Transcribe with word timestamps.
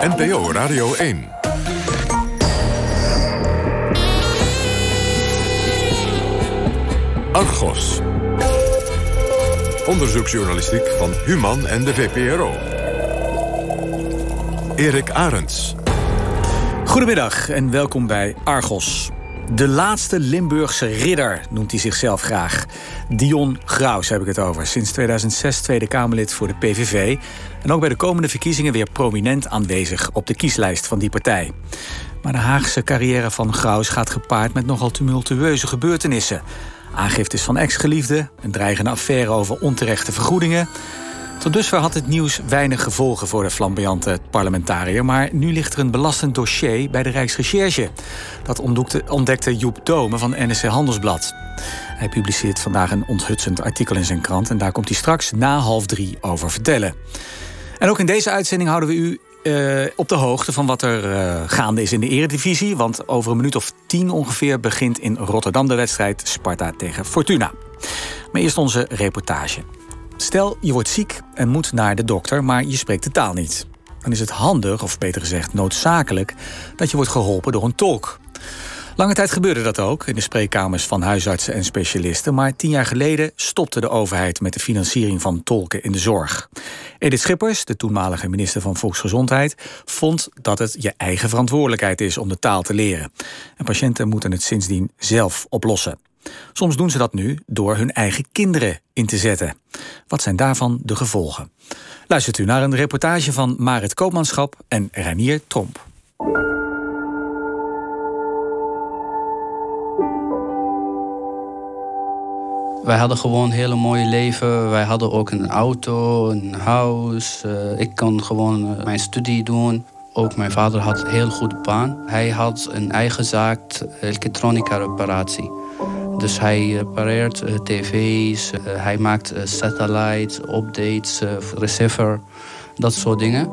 NPO 0.00 0.52
Radio 0.52 0.94
1. 0.94 1.28
Argos. 7.32 8.00
Onderzoeksjournalistiek 9.86 10.88
van 10.98 11.10
Human 11.24 11.66
en 11.66 11.84
de 11.84 11.94
VPRO. 11.94 12.52
Erik 14.76 15.10
Arends. 15.10 15.74
Goedemiddag 16.84 17.48
en 17.48 17.70
welkom 17.70 18.06
bij 18.06 18.36
Argos. 18.44 19.10
De 19.54 19.68
laatste 19.68 20.20
Limburgse 20.20 20.86
ridder 20.86 21.40
noemt 21.50 21.70
hij 21.70 21.80
zichzelf 21.80 22.22
graag. 22.22 22.64
Dion 23.08 23.58
Graus 23.64 24.08
heb 24.08 24.20
ik 24.20 24.26
het 24.26 24.38
over. 24.38 24.66
Sinds 24.66 24.92
2006 24.92 25.60
Tweede 25.60 25.86
Kamerlid 25.88 26.32
voor 26.32 26.46
de 26.46 26.54
PVV. 26.54 27.16
En 27.62 27.72
ook 27.72 27.80
bij 27.80 27.88
de 27.88 27.96
komende 27.96 28.28
verkiezingen 28.28 28.72
weer 28.72 28.90
prominent 28.92 29.48
aanwezig 29.48 30.10
op 30.12 30.26
de 30.26 30.34
kieslijst 30.34 30.86
van 30.86 30.98
die 30.98 31.10
partij. 31.10 31.52
Maar 32.22 32.32
de 32.32 32.38
Haagse 32.38 32.82
carrière 32.82 33.30
van 33.30 33.54
Graus 33.54 33.88
gaat 33.88 34.10
gepaard 34.10 34.54
met 34.54 34.66
nogal 34.66 34.90
tumultueuze 34.90 35.66
gebeurtenissen. 35.66 36.42
Aangiftes 36.94 37.42
van 37.42 37.56
ex-geliefden, 37.56 38.30
een 38.40 38.52
dreigende 38.52 38.90
affaire 38.90 39.30
over 39.30 39.60
onterechte 39.60 40.12
vergoedingen. 40.12 40.68
Tot 41.40 41.52
dusver 41.52 41.78
had 41.78 41.94
het 41.94 42.06
nieuws 42.06 42.40
weinig 42.48 42.82
gevolgen 42.82 43.28
voor 43.28 43.42
de 43.42 43.50
flamboyante 43.50 44.18
parlementariër. 44.30 45.04
Maar 45.04 45.28
nu 45.32 45.52
ligt 45.52 45.72
er 45.72 45.78
een 45.78 45.90
belastend 45.90 46.34
dossier 46.34 46.90
bij 46.90 47.02
de 47.02 47.08
Rijksrecherche. 47.08 47.90
Dat 48.42 48.60
ontdekte 49.08 49.56
Joep 49.56 49.80
Dome 49.86 50.18
van 50.18 50.34
NSC 50.36 50.64
Handelsblad. 50.64 51.32
Hij 51.96 52.08
publiceert 52.08 52.60
vandaag 52.60 52.90
een 52.90 53.04
onthutsend 53.06 53.62
artikel 53.62 53.96
in 53.96 54.04
zijn 54.04 54.20
krant. 54.20 54.50
En 54.50 54.58
daar 54.58 54.72
komt 54.72 54.88
hij 54.88 54.96
straks 54.96 55.32
na 55.32 55.58
half 55.58 55.86
drie 55.86 56.18
over 56.20 56.50
vertellen. 56.50 56.94
En 57.78 57.88
ook 57.88 57.98
in 57.98 58.06
deze 58.06 58.30
uitzending 58.30 58.70
houden 58.70 58.88
we 58.88 58.94
u 58.94 59.20
uh, 59.42 59.86
op 59.96 60.08
de 60.08 60.14
hoogte 60.14 60.52
van 60.52 60.66
wat 60.66 60.82
er 60.82 61.10
uh, 61.10 61.42
gaande 61.46 61.82
is 61.82 61.92
in 61.92 62.00
de 62.00 62.08
eredivisie. 62.08 62.76
Want 62.76 63.08
over 63.08 63.30
een 63.30 63.36
minuut 63.36 63.56
of 63.56 63.72
tien 63.86 64.10
ongeveer 64.10 64.60
begint 64.60 64.98
in 64.98 65.16
Rotterdam 65.16 65.68
de 65.68 65.74
wedstrijd 65.74 66.28
Sparta 66.28 66.72
tegen 66.76 67.04
Fortuna. 67.04 67.52
Maar 68.32 68.42
eerst 68.42 68.58
onze 68.58 68.86
reportage. 68.90 69.60
Stel, 70.20 70.56
je 70.60 70.72
wordt 70.72 70.88
ziek 70.88 71.20
en 71.34 71.48
moet 71.48 71.72
naar 71.72 71.94
de 71.94 72.04
dokter, 72.04 72.44
maar 72.44 72.64
je 72.64 72.76
spreekt 72.76 73.04
de 73.04 73.10
taal 73.10 73.32
niet. 73.32 73.66
Dan 74.02 74.12
is 74.12 74.20
het 74.20 74.30
handig, 74.30 74.82
of 74.82 74.98
beter 74.98 75.20
gezegd 75.20 75.54
noodzakelijk, 75.54 76.34
dat 76.76 76.90
je 76.90 76.96
wordt 76.96 77.10
geholpen 77.10 77.52
door 77.52 77.64
een 77.64 77.74
tolk. 77.74 78.20
Lange 78.96 79.14
tijd 79.14 79.30
gebeurde 79.30 79.62
dat 79.62 79.78
ook 79.78 80.06
in 80.06 80.14
de 80.14 80.20
spreekkamers 80.20 80.86
van 80.86 81.02
huisartsen 81.02 81.54
en 81.54 81.64
specialisten. 81.64 82.34
Maar 82.34 82.56
tien 82.56 82.70
jaar 82.70 82.86
geleden 82.86 83.32
stopte 83.34 83.80
de 83.80 83.88
overheid 83.88 84.40
met 84.40 84.52
de 84.52 84.60
financiering 84.60 85.20
van 85.20 85.42
tolken 85.42 85.82
in 85.82 85.92
de 85.92 85.98
zorg. 85.98 86.48
Edith 86.98 87.20
Schippers, 87.20 87.64
de 87.64 87.76
toenmalige 87.76 88.28
minister 88.28 88.60
van 88.60 88.76
Volksgezondheid, 88.76 89.54
vond 89.84 90.28
dat 90.42 90.58
het 90.58 90.76
je 90.78 90.94
eigen 90.96 91.28
verantwoordelijkheid 91.28 92.00
is 92.00 92.18
om 92.18 92.28
de 92.28 92.38
taal 92.38 92.62
te 92.62 92.74
leren. 92.74 93.12
En 93.56 93.64
patiënten 93.64 94.08
moeten 94.08 94.32
het 94.32 94.42
sindsdien 94.42 94.90
zelf 94.96 95.46
oplossen. 95.48 96.09
Soms 96.52 96.76
doen 96.76 96.90
ze 96.90 96.98
dat 96.98 97.14
nu 97.14 97.38
door 97.46 97.76
hun 97.76 97.92
eigen 97.92 98.24
kinderen 98.32 98.80
in 98.92 99.06
te 99.06 99.16
zetten. 99.16 99.54
Wat 100.08 100.22
zijn 100.22 100.36
daarvan 100.36 100.78
de 100.82 100.96
gevolgen? 100.96 101.50
Luistert 102.06 102.38
u 102.38 102.44
naar 102.44 102.62
een 102.62 102.74
reportage 102.74 103.32
van 103.32 103.54
Marit 103.58 103.94
Koopmanschap 103.94 104.56
en 104.68 104.88
Reinier 104.92 105.40
Tromp. 105.46 105.88
Wij 112.84 112.98
hadden 112.98 113.18
gewoon 113.18 113.44
een 113.44 113.50
hele 113.50 113.74
mooie 113.74 114.06
leven. 114.06 114.70
Wij 114.70 114.84
hadden 114.84 115.12
ook 115.12 115.30
een 115.30 115.48
auto, 115.48 116.30
een 116.30 116.54
huis. 116.54 117.42
Uh, 117.46 117.80
ik 117.80 117.96
kon 117.96 118.24
gewoon 118.24 118.70
uh, 118.70 118.84
mijn 118.84 118.98
studie 118.98 119.42
doen. 119.42 119.84
Ook 120.12 120.36
mijn 120.36 120.50
vader 120.50 120.80
had 120.80 121.00
een 121.00 121.10
heel 121.10 121.30
goede 121.30 121.56
baan. 121.62 122.02
Hij 122.06 122.30
had 122.30 122.68
een 122.72 122.92
eigen 122.92 123.24
zaak, 123.24 123.60
elektronica 124.00 124.76
reparatie. 124.76 125.50
Dus 126.20 126.40
hij 126.40 126.70
repareert 126.70 127.42
uh, 127.42 127.54
tv's, 127.54 128.50
hij 128.62 128.98
maakt 128.98 129.34
satellites, 129.44 130.38
updates, 130.38 131.22
receiver, 131.54 132.20
dat 132.76 132.92
soort 132.92 133.18
dingen. 133.18 133.50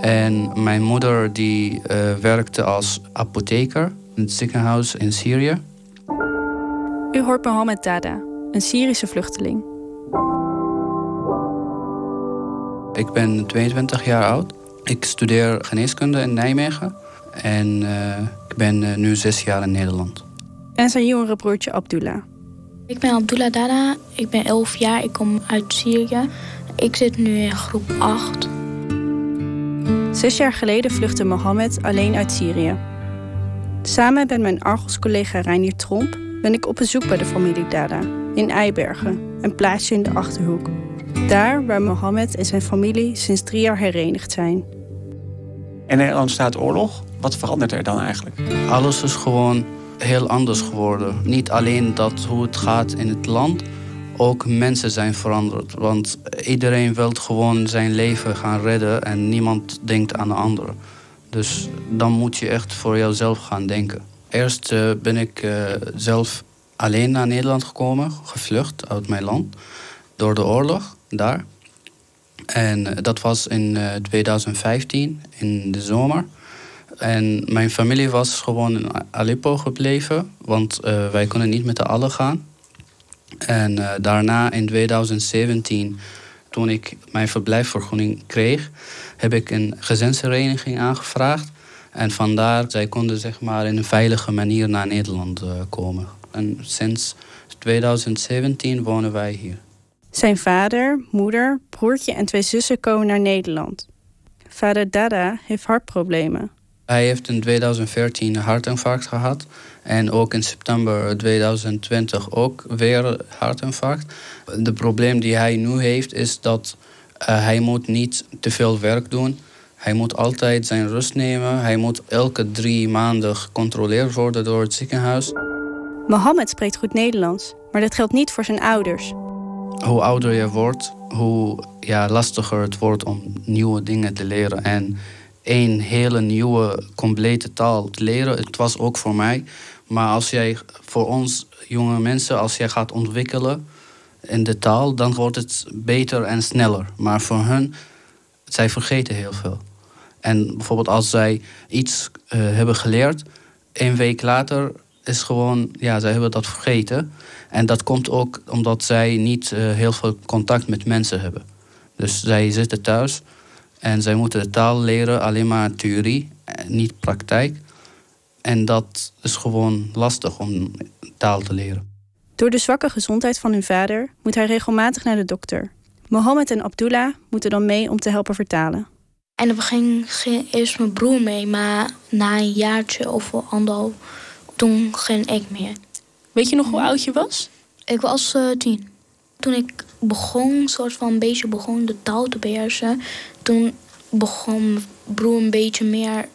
En 0.00 0.62
mijn 0.62 0.82
moeder 0.82 1.32
die 1.32 1.82
werkte 2.20 2.62
als 2.62 3.00
apotheker 3.12 3.92
in 4.14 4.22
het 4.22 4.32
ziekenhuis 4.32 4.94
in 4.94 5.12
Syrië. 5.12 5.60
U 7.12 7.22
hoort 7.22 7.44
Mohammed 7.44 7.82
Dada, 7.82 8.20
een 8.52 8.60
Syrische 8.60 9.06
vluchteling. 9.06 9.64
Ik 12.92 13.12
ben 13.12 13.46
22 13.46 14.04
jaar 14.04 14.24
oud. 14.24 14.52
Ik 14.82 15.04
studeer 15.04 15.64
geneeskunde 15.64 16.20
in 16.20 16.32
Nijmegen. 16.32 16.94
En 17.30 17.82
uh, 17.82 18.18
ik 18.48 18.56
ben 18.56 19.00
nu 19.00 19.16
zes 19.16 19.42
jaar 19.42 19.62
in 19.62 19.70
Nederland. 19.70 20.25
En 20.76 20.90
zijn 20.90 21.06
jongere 21.06 21.36
broertje 21.36 21.72
Abdullah. 21.72 22.22
Ik 22.86 22.98
ben 22.98 23.10
Abdullah 23.10 23.52
Dada. 23.52 23.96
Ik 24.14 24.30
ben 24.30 24.44
11 24.44 24.76
jaar. 24.76 25.04
Ik 25.04 25.12
kom 25.12 25.40
uit 25.46 25.72
Syrië. 25.72 26.28
Ik 26.76 26.96
zit 26.96 27.18
nu 27.18 27.38
in 27.38 27.52
groep 27.52 27.90
8. 27.98 28.48
Zes 30.12 30.36
jaar 30.36 30.52
geleden 30.52 30.90
vluchtte 30.90 31.24
Mohammed 31.24 31.78
alleen 31.82 32.14
uit 32.14 32.32
Syrië. 32.32 32.76
Samen 33.82 34.26
met 34.26 34.40
mijn 34.40 34.60
Argos-collega 34.60 35.40
Reinier 35.40 35.76
Tromp 35.76 36.18
ben 36.42 36.52
ik 36.52 36.66
op 36.66 36.74
bezoek 36.74 37.08
bij 37.08 37.16
de 37.16 37.24
familie 37.24 37.68
Dada 37.68 38.00
in 38.34 38.50
Eibergen, 38.50 39.20
een 39.40 39.54
plaatsje 39.54 39.94
in 39.94 40.02
de 40.02 40.10
Achterhoek. 40.10 40.68
Daar 41.28 41.66
waar 41.66 41.82
Mohammed 41.82 42.36
en 42.36 42.44
zijn 42.44 42.62
familie 42.62 43.16
sinds 43.16 43.42
drie 43.42 43.60
jaar 43.60 43.78
herenigd 43.78 44.32
zijn. 44.32 44.64
In 45.86 45.96
Nederland 45.96 46.30
staat 46.30 46.58
oorlog. 46.58 47.04
Wat 47.20 47.36
verandert 47.36 47.72
er 47.72 47.82
dan 47.82 48.00
eigenlijk? 48.00 48.36
Alles 48.70 49.02
is 49.02 49.14
gewoon 49.14 49.64
heel 49.98 50.28
anders 50.28 50.60
geworden. 50.60 51.20
Niet 51.24 51.50
alleen 51.50 51.94
dat 51.94 52.24
hoe 52.24 52.42
het 52.42 52.56
gaat 52.56 52.92
in 52.92 53.08
het 53.08 53.26
land, 53.26 53.62
ook 54.16 54.46
mensen 54.46 54.90
zijn 54.90 55.14
veranderd. 55.14 55.74
Want 55.74 56.18
iedereen 56.44 56.94
wil 56.94 57.10
gewoon 57.10 57.68
zijn 57.68 57.94
leven 57.94 58.36
gaan 58.36 58.60
redden 58.60 59.02
en 59.02 59.28
niemand 59.28 59.78
denkt 59.82 60.14
aan 60.14 60.28
de 60.28 60.34
ander. 60.34 60.74
Dus 61.30 61.68
dan 61.90 62.12
moet 62.12 62.36
je 62.36 62.48
echt 62.48 62.72
voor 62.72 62.98
jezelf 62.98 63.38
gaan 63.38 63.66
denken. 63.66 64.02
Eerst 64.28 64.72
uh, 64.72 64.90
ben 65.02 65.16
ik 65.16 65.42
uh, 65.42 65.64
zelf 65.94 66.44
alleen 66.76 67.10
naar 67.10 67.26
Nederland 67.26 67.64
gekomen, 67.64 68.12
gevlucht 68.24 68.88
uit 68.88 69.08
mijn 69.08 69.24
land 69.24 69.56
door 70.16 70.34
de 70.34 70.44
oorlog 70.44 70.96
daar. 71.08 71.44
En 72.46 72.86
uh, 72.86 72.92
dat 73.02 73.20
was 73.20 73.46
in 73.46 73.78
2015, 74.02 75.22
in 75.38 75.72
de 75.72 75.80
zomer. 75.80 76.24
En 76.98 77.44
mijn 77.52 77.70
familie 77.70 78.10
was 78.10 78.40
gewoon 78.40 78.76
in 78.76 78.88
Aleppo 79.10 79.56
gebleven, 79.56 80.30
want 80.40 80.80
wij 81.12 81.26
konden 81.26 81.48
niet 81.48 81.64
met 81.64 81.76
de 81.76 81.84
allen 81.84 82.10
gaan. 82.10 82.46
En 83.38 83.96
daarna 84.00 84.52
in 84.52 84.66
2017, 84.66 85.98
toen 86.50 86.68
ik 86.68 86.96
mijn 87.12 87.28
verblijfsvergunning 87.28 88.22
kreeg, 88.26 88.70
heb 89.16 89.32
ik 89.32 89.50
een 89.50 89.74
gezinshereniging 89.78 90.78
aangevraagd. 90.78 91.50
En 91.96 92.10
vandaar, 92.10 92.64
zij 92.68 92.86
konden 92.86 93.18
zeg 93.18 93.40
maar 93.40 93.66
in 93.66 93.76
een 93.76 93.84
veilige 93.84 94.32
manier 94.32 94.68
naar 94.68 94.86
Nederland 94.86 95.42
uh, 95.42 95.50
komen. 95.68 96.06
En 96.30 96.58
sinds 96.60 97.14
2017 97.58 98.82
wonen 98.82 99.12
wij 99.12 99.32
hier. 99.32 99.58
Zijn 100.10 100.38
vader, 100.38 101.04
moeder, 101.10 101.60
broertje 101.68 102.12
en 102.12 102.24
twee 102.24 102.42
zussen 102.42 102.80
komen 102.80 103.06
naar 103.06 103.20
Nederland. 103.20 103.88
Vader 104.48 104.90
Dada 104.90 105.38
heeft 105.44 105.64
hartproblemen. 105.64 106.50
Hij 106.86 107.06
heeft 107.06 107.28
in 107.28 107.40
2014 107.40 108.36
een 108.36 108.42
hartinfarct 108.42 109.06
gehad. 109.06 109.46
En 109.82 110.10
ook 110.10 110.34
in 110.34 110.42
september 110.42 111.16
2020 111.16 112.30
ook 112.30 112.64
weer 112.68 113.04
een 113.04 113.20
hartinfarct. 113.38 114.14
De 114.58 114.72
probleem 114.72 115.20
die 115.20 115.36
hij 115.36 115.56
nu 115.56 115.80
heeft 115.80 116.14
is 116.14 116.40
dat 116.40 116.76
uh, 117.20 117.26
hij 117.26 117.60
moet 117.60 117.86
niet 117.86 118.24
te 118.40 118.50
veel 118.50 118.80
werk 118.80 119.10
doen 119.10 119.38
hij 119.76 119.94
moet 119.94 120.16
altijd 120.16 120.66
zijn 120.66 120.88
rust 120.88 121.14
nemen. 121.14 121.60
Hij 121.60 121.76
moet 121.76 122.02
elke 122.08 122.50
drie 122.50 122.88
maanden 122.88 123.36
gecontroleerd 123.36 124.14
worden 124.14 124.44
door 124.44 124.60
het 124.60 124.74
ziekenhuis. 124.74 125.32
Mohammed 126.06 126.48
spreekt 126.48 126.76
goed 126.76 126.92
Nederlands, 126.92 127.54
maar 127.72 127.80
dat 127.80 127.94
geldt 127.94 128.12
niet 128.12 128.30
voor 128.30 128.44
zijn 128.44 128.60
ouders. 128.60 129.12
Hoe 129.84 130.00
ouder 130.00 130.32
je 130.32 130.48
wordt, 130.48 130.92
hoe 131.08 131.64
ja, 131.80 132.08
lastiger 132.08 132.60
het 132.60 132.78
wordt 132.78 133.04
om 133.04 133.22
nieuwe 133.44 133.82
dingen 133.82 134.14
te 134.14 134.24
leren. 134.24 134.64
En 134.64 134.96
één 135.46 135.80
hele 135.80 136.20
nieuwe, 136.20 136.82
complete 136.94 137.52
taal 137.52 137.90
te 137.90 138.04
leren, 138.04 138.36
het 138.36 138.56
was 138.56 138.78
ook 138.78 138.96
voor 138.96 139.14
mij. 139.14 139.44
Maar 139.86 140.08
als 140.08 140.30
jij 140.30 140.58
voor 140.84 141.06
ons 141.06 141.46
jonge 141.68 141.98
mensen, 141.98 142.40
als 142.40 142.56
jij 142.56 142.68
gaat 142.68 142.92
ontwikkelen 142.92 143.66
in 144.20 144.44
de 144.44 144.58
taal, 144.58 144.94
dan 144.94 145.14
wordt 145.14 145.36
het 145.36 145.64
beter 145.72 146.22
en 146.22 146.42
sneller. 146.42 146.86
Maar 146.96 147.20
voor 147.20 147.44
hun, 147.44 147.74
zij 148.44 148.70
vergeten 148.70 149.14
heel 149.14 149.32
veel. 149.32 149.58
En 150.20 150.56
bijvoorbeeld 150.56 150.88
als 150.88 151.10
zij 151.10 151.40
iets 151.68 152.10
uh, 152.10 152.40
hebben 152.40 152.76
geleerd, 152.76 153.22
een 153.72 153.96
week 153.96 154.22
later 154.22 154.72
is 155.04 155.22
gewoon, 155.22 155.68
ja, 155.78 156.00
zij 156.00 156.10
hebben 156.12 156.30
dat 156.30 156.46
vergeten. 156.46 157.12
En 157.50 157.66
dat 157.66 157.82
komt 157.82 158.10
ook 158.10 158.40
omdat 158.48 158.82
zij 158.82 159.16
niet 159.16 159.50
uh, 159.50 159.58
heel 159.72 159.92
veel 159.92 160.18
contact 160.24 160.68
met 160.68 160.86
mensen 160.86 161.20
hebben. 161.20 161.42
Dus 161.96 162.20
zij 162.20 162.50
zitten 162.50 162.82
thuis 162.82 163.22
En 163.78 164.02
zij 164.02 164.14
moeten 164.14 164.42
de 164.42 164.50
taal 164.50 164.80
leren, 164.80 165.20
alleen 165.20 165.46
maar 165.46 165.74
theorie, 165.74 166.28
niet 166.66 167.00
praktijk. 167.00 167.56
En 168.40 168.64
dat 168.64 169.12
is 169.22 169.36
gewoon 169.36 169.90
lastig 169.92 170.38
om 170.38 170.70
taal 171.16 171.40
te 171.40 171.52
leren. 171.52 171.94
Door 172.34 172.50
de 172.50 172.58
zwakke 172.58 172.88
gezondheid 172.88 173.38
van 173.38 173.52
hun 173.52 173.62
vader 173.62 174.08
moet 174.22 174.34
hij 174.34 174.46
regelmatig 174.46 175.04
naar 175.04 175.16
de 175.16 175.24
dokter. 175.24 175.70
Mohammed 176.08 176.50
en 176.50 176.62
Abdullah 176.62 177.14
moeten 177.28 177.50
dan 177.50 177.66
mee 177.66 177.90
om 177.90 177.98
te 177.98 178.10
helpen 178.10 178.34
vertalen. 178.34 178.86
En 179.34 179.46
het 179.46 179.56
begin 179.56 180.04
ging 180.06 180.52
eerst 180.52 180.78
mijn 180.78 180.92
broer 180.92 181.22
mee, 181.22 181.46
maar 181.46 181.90
na 182.08 182.38
een 182.38 182.50
jaartje 182.50 183.10
of 183.10 183.34
anderhalf, 183.50 183.92
toen 184.56 184.96
ging 184.96 185.30
ik 185.30 185.50
mee. 185.50 185.72
Weet 186.32 186.48
je 186.48 186.56
nog 186.56 186.70
hoe 186.70 186.80
oud 186.82 187.04
je 187.04 187.12
was? 187.12 187.48
Ik 187.84 188.00
was 188.00 188.34
uh, 188.34 188.50
tien. 188.50 188.88
Toen 189.36 189.54
ik 189.54 189.84
begon, 189.98 190.68
soort 190.68 190.92
van 190.92 191.08
een 191.08 191.18
beetje 191.18 191.48
begon 191.48 191.86
de 191.86 192.02
taal 192.02 192.24
te 192.24 192.38
beheersen, 192.38 193.02
toen 193.42 193.74
begon 194.08 194.72
mijn 194.72 194.84
broer 195.04 195.36
een 195.36 195.50
beetje 195.50 195.84
meer, 195.84 196.28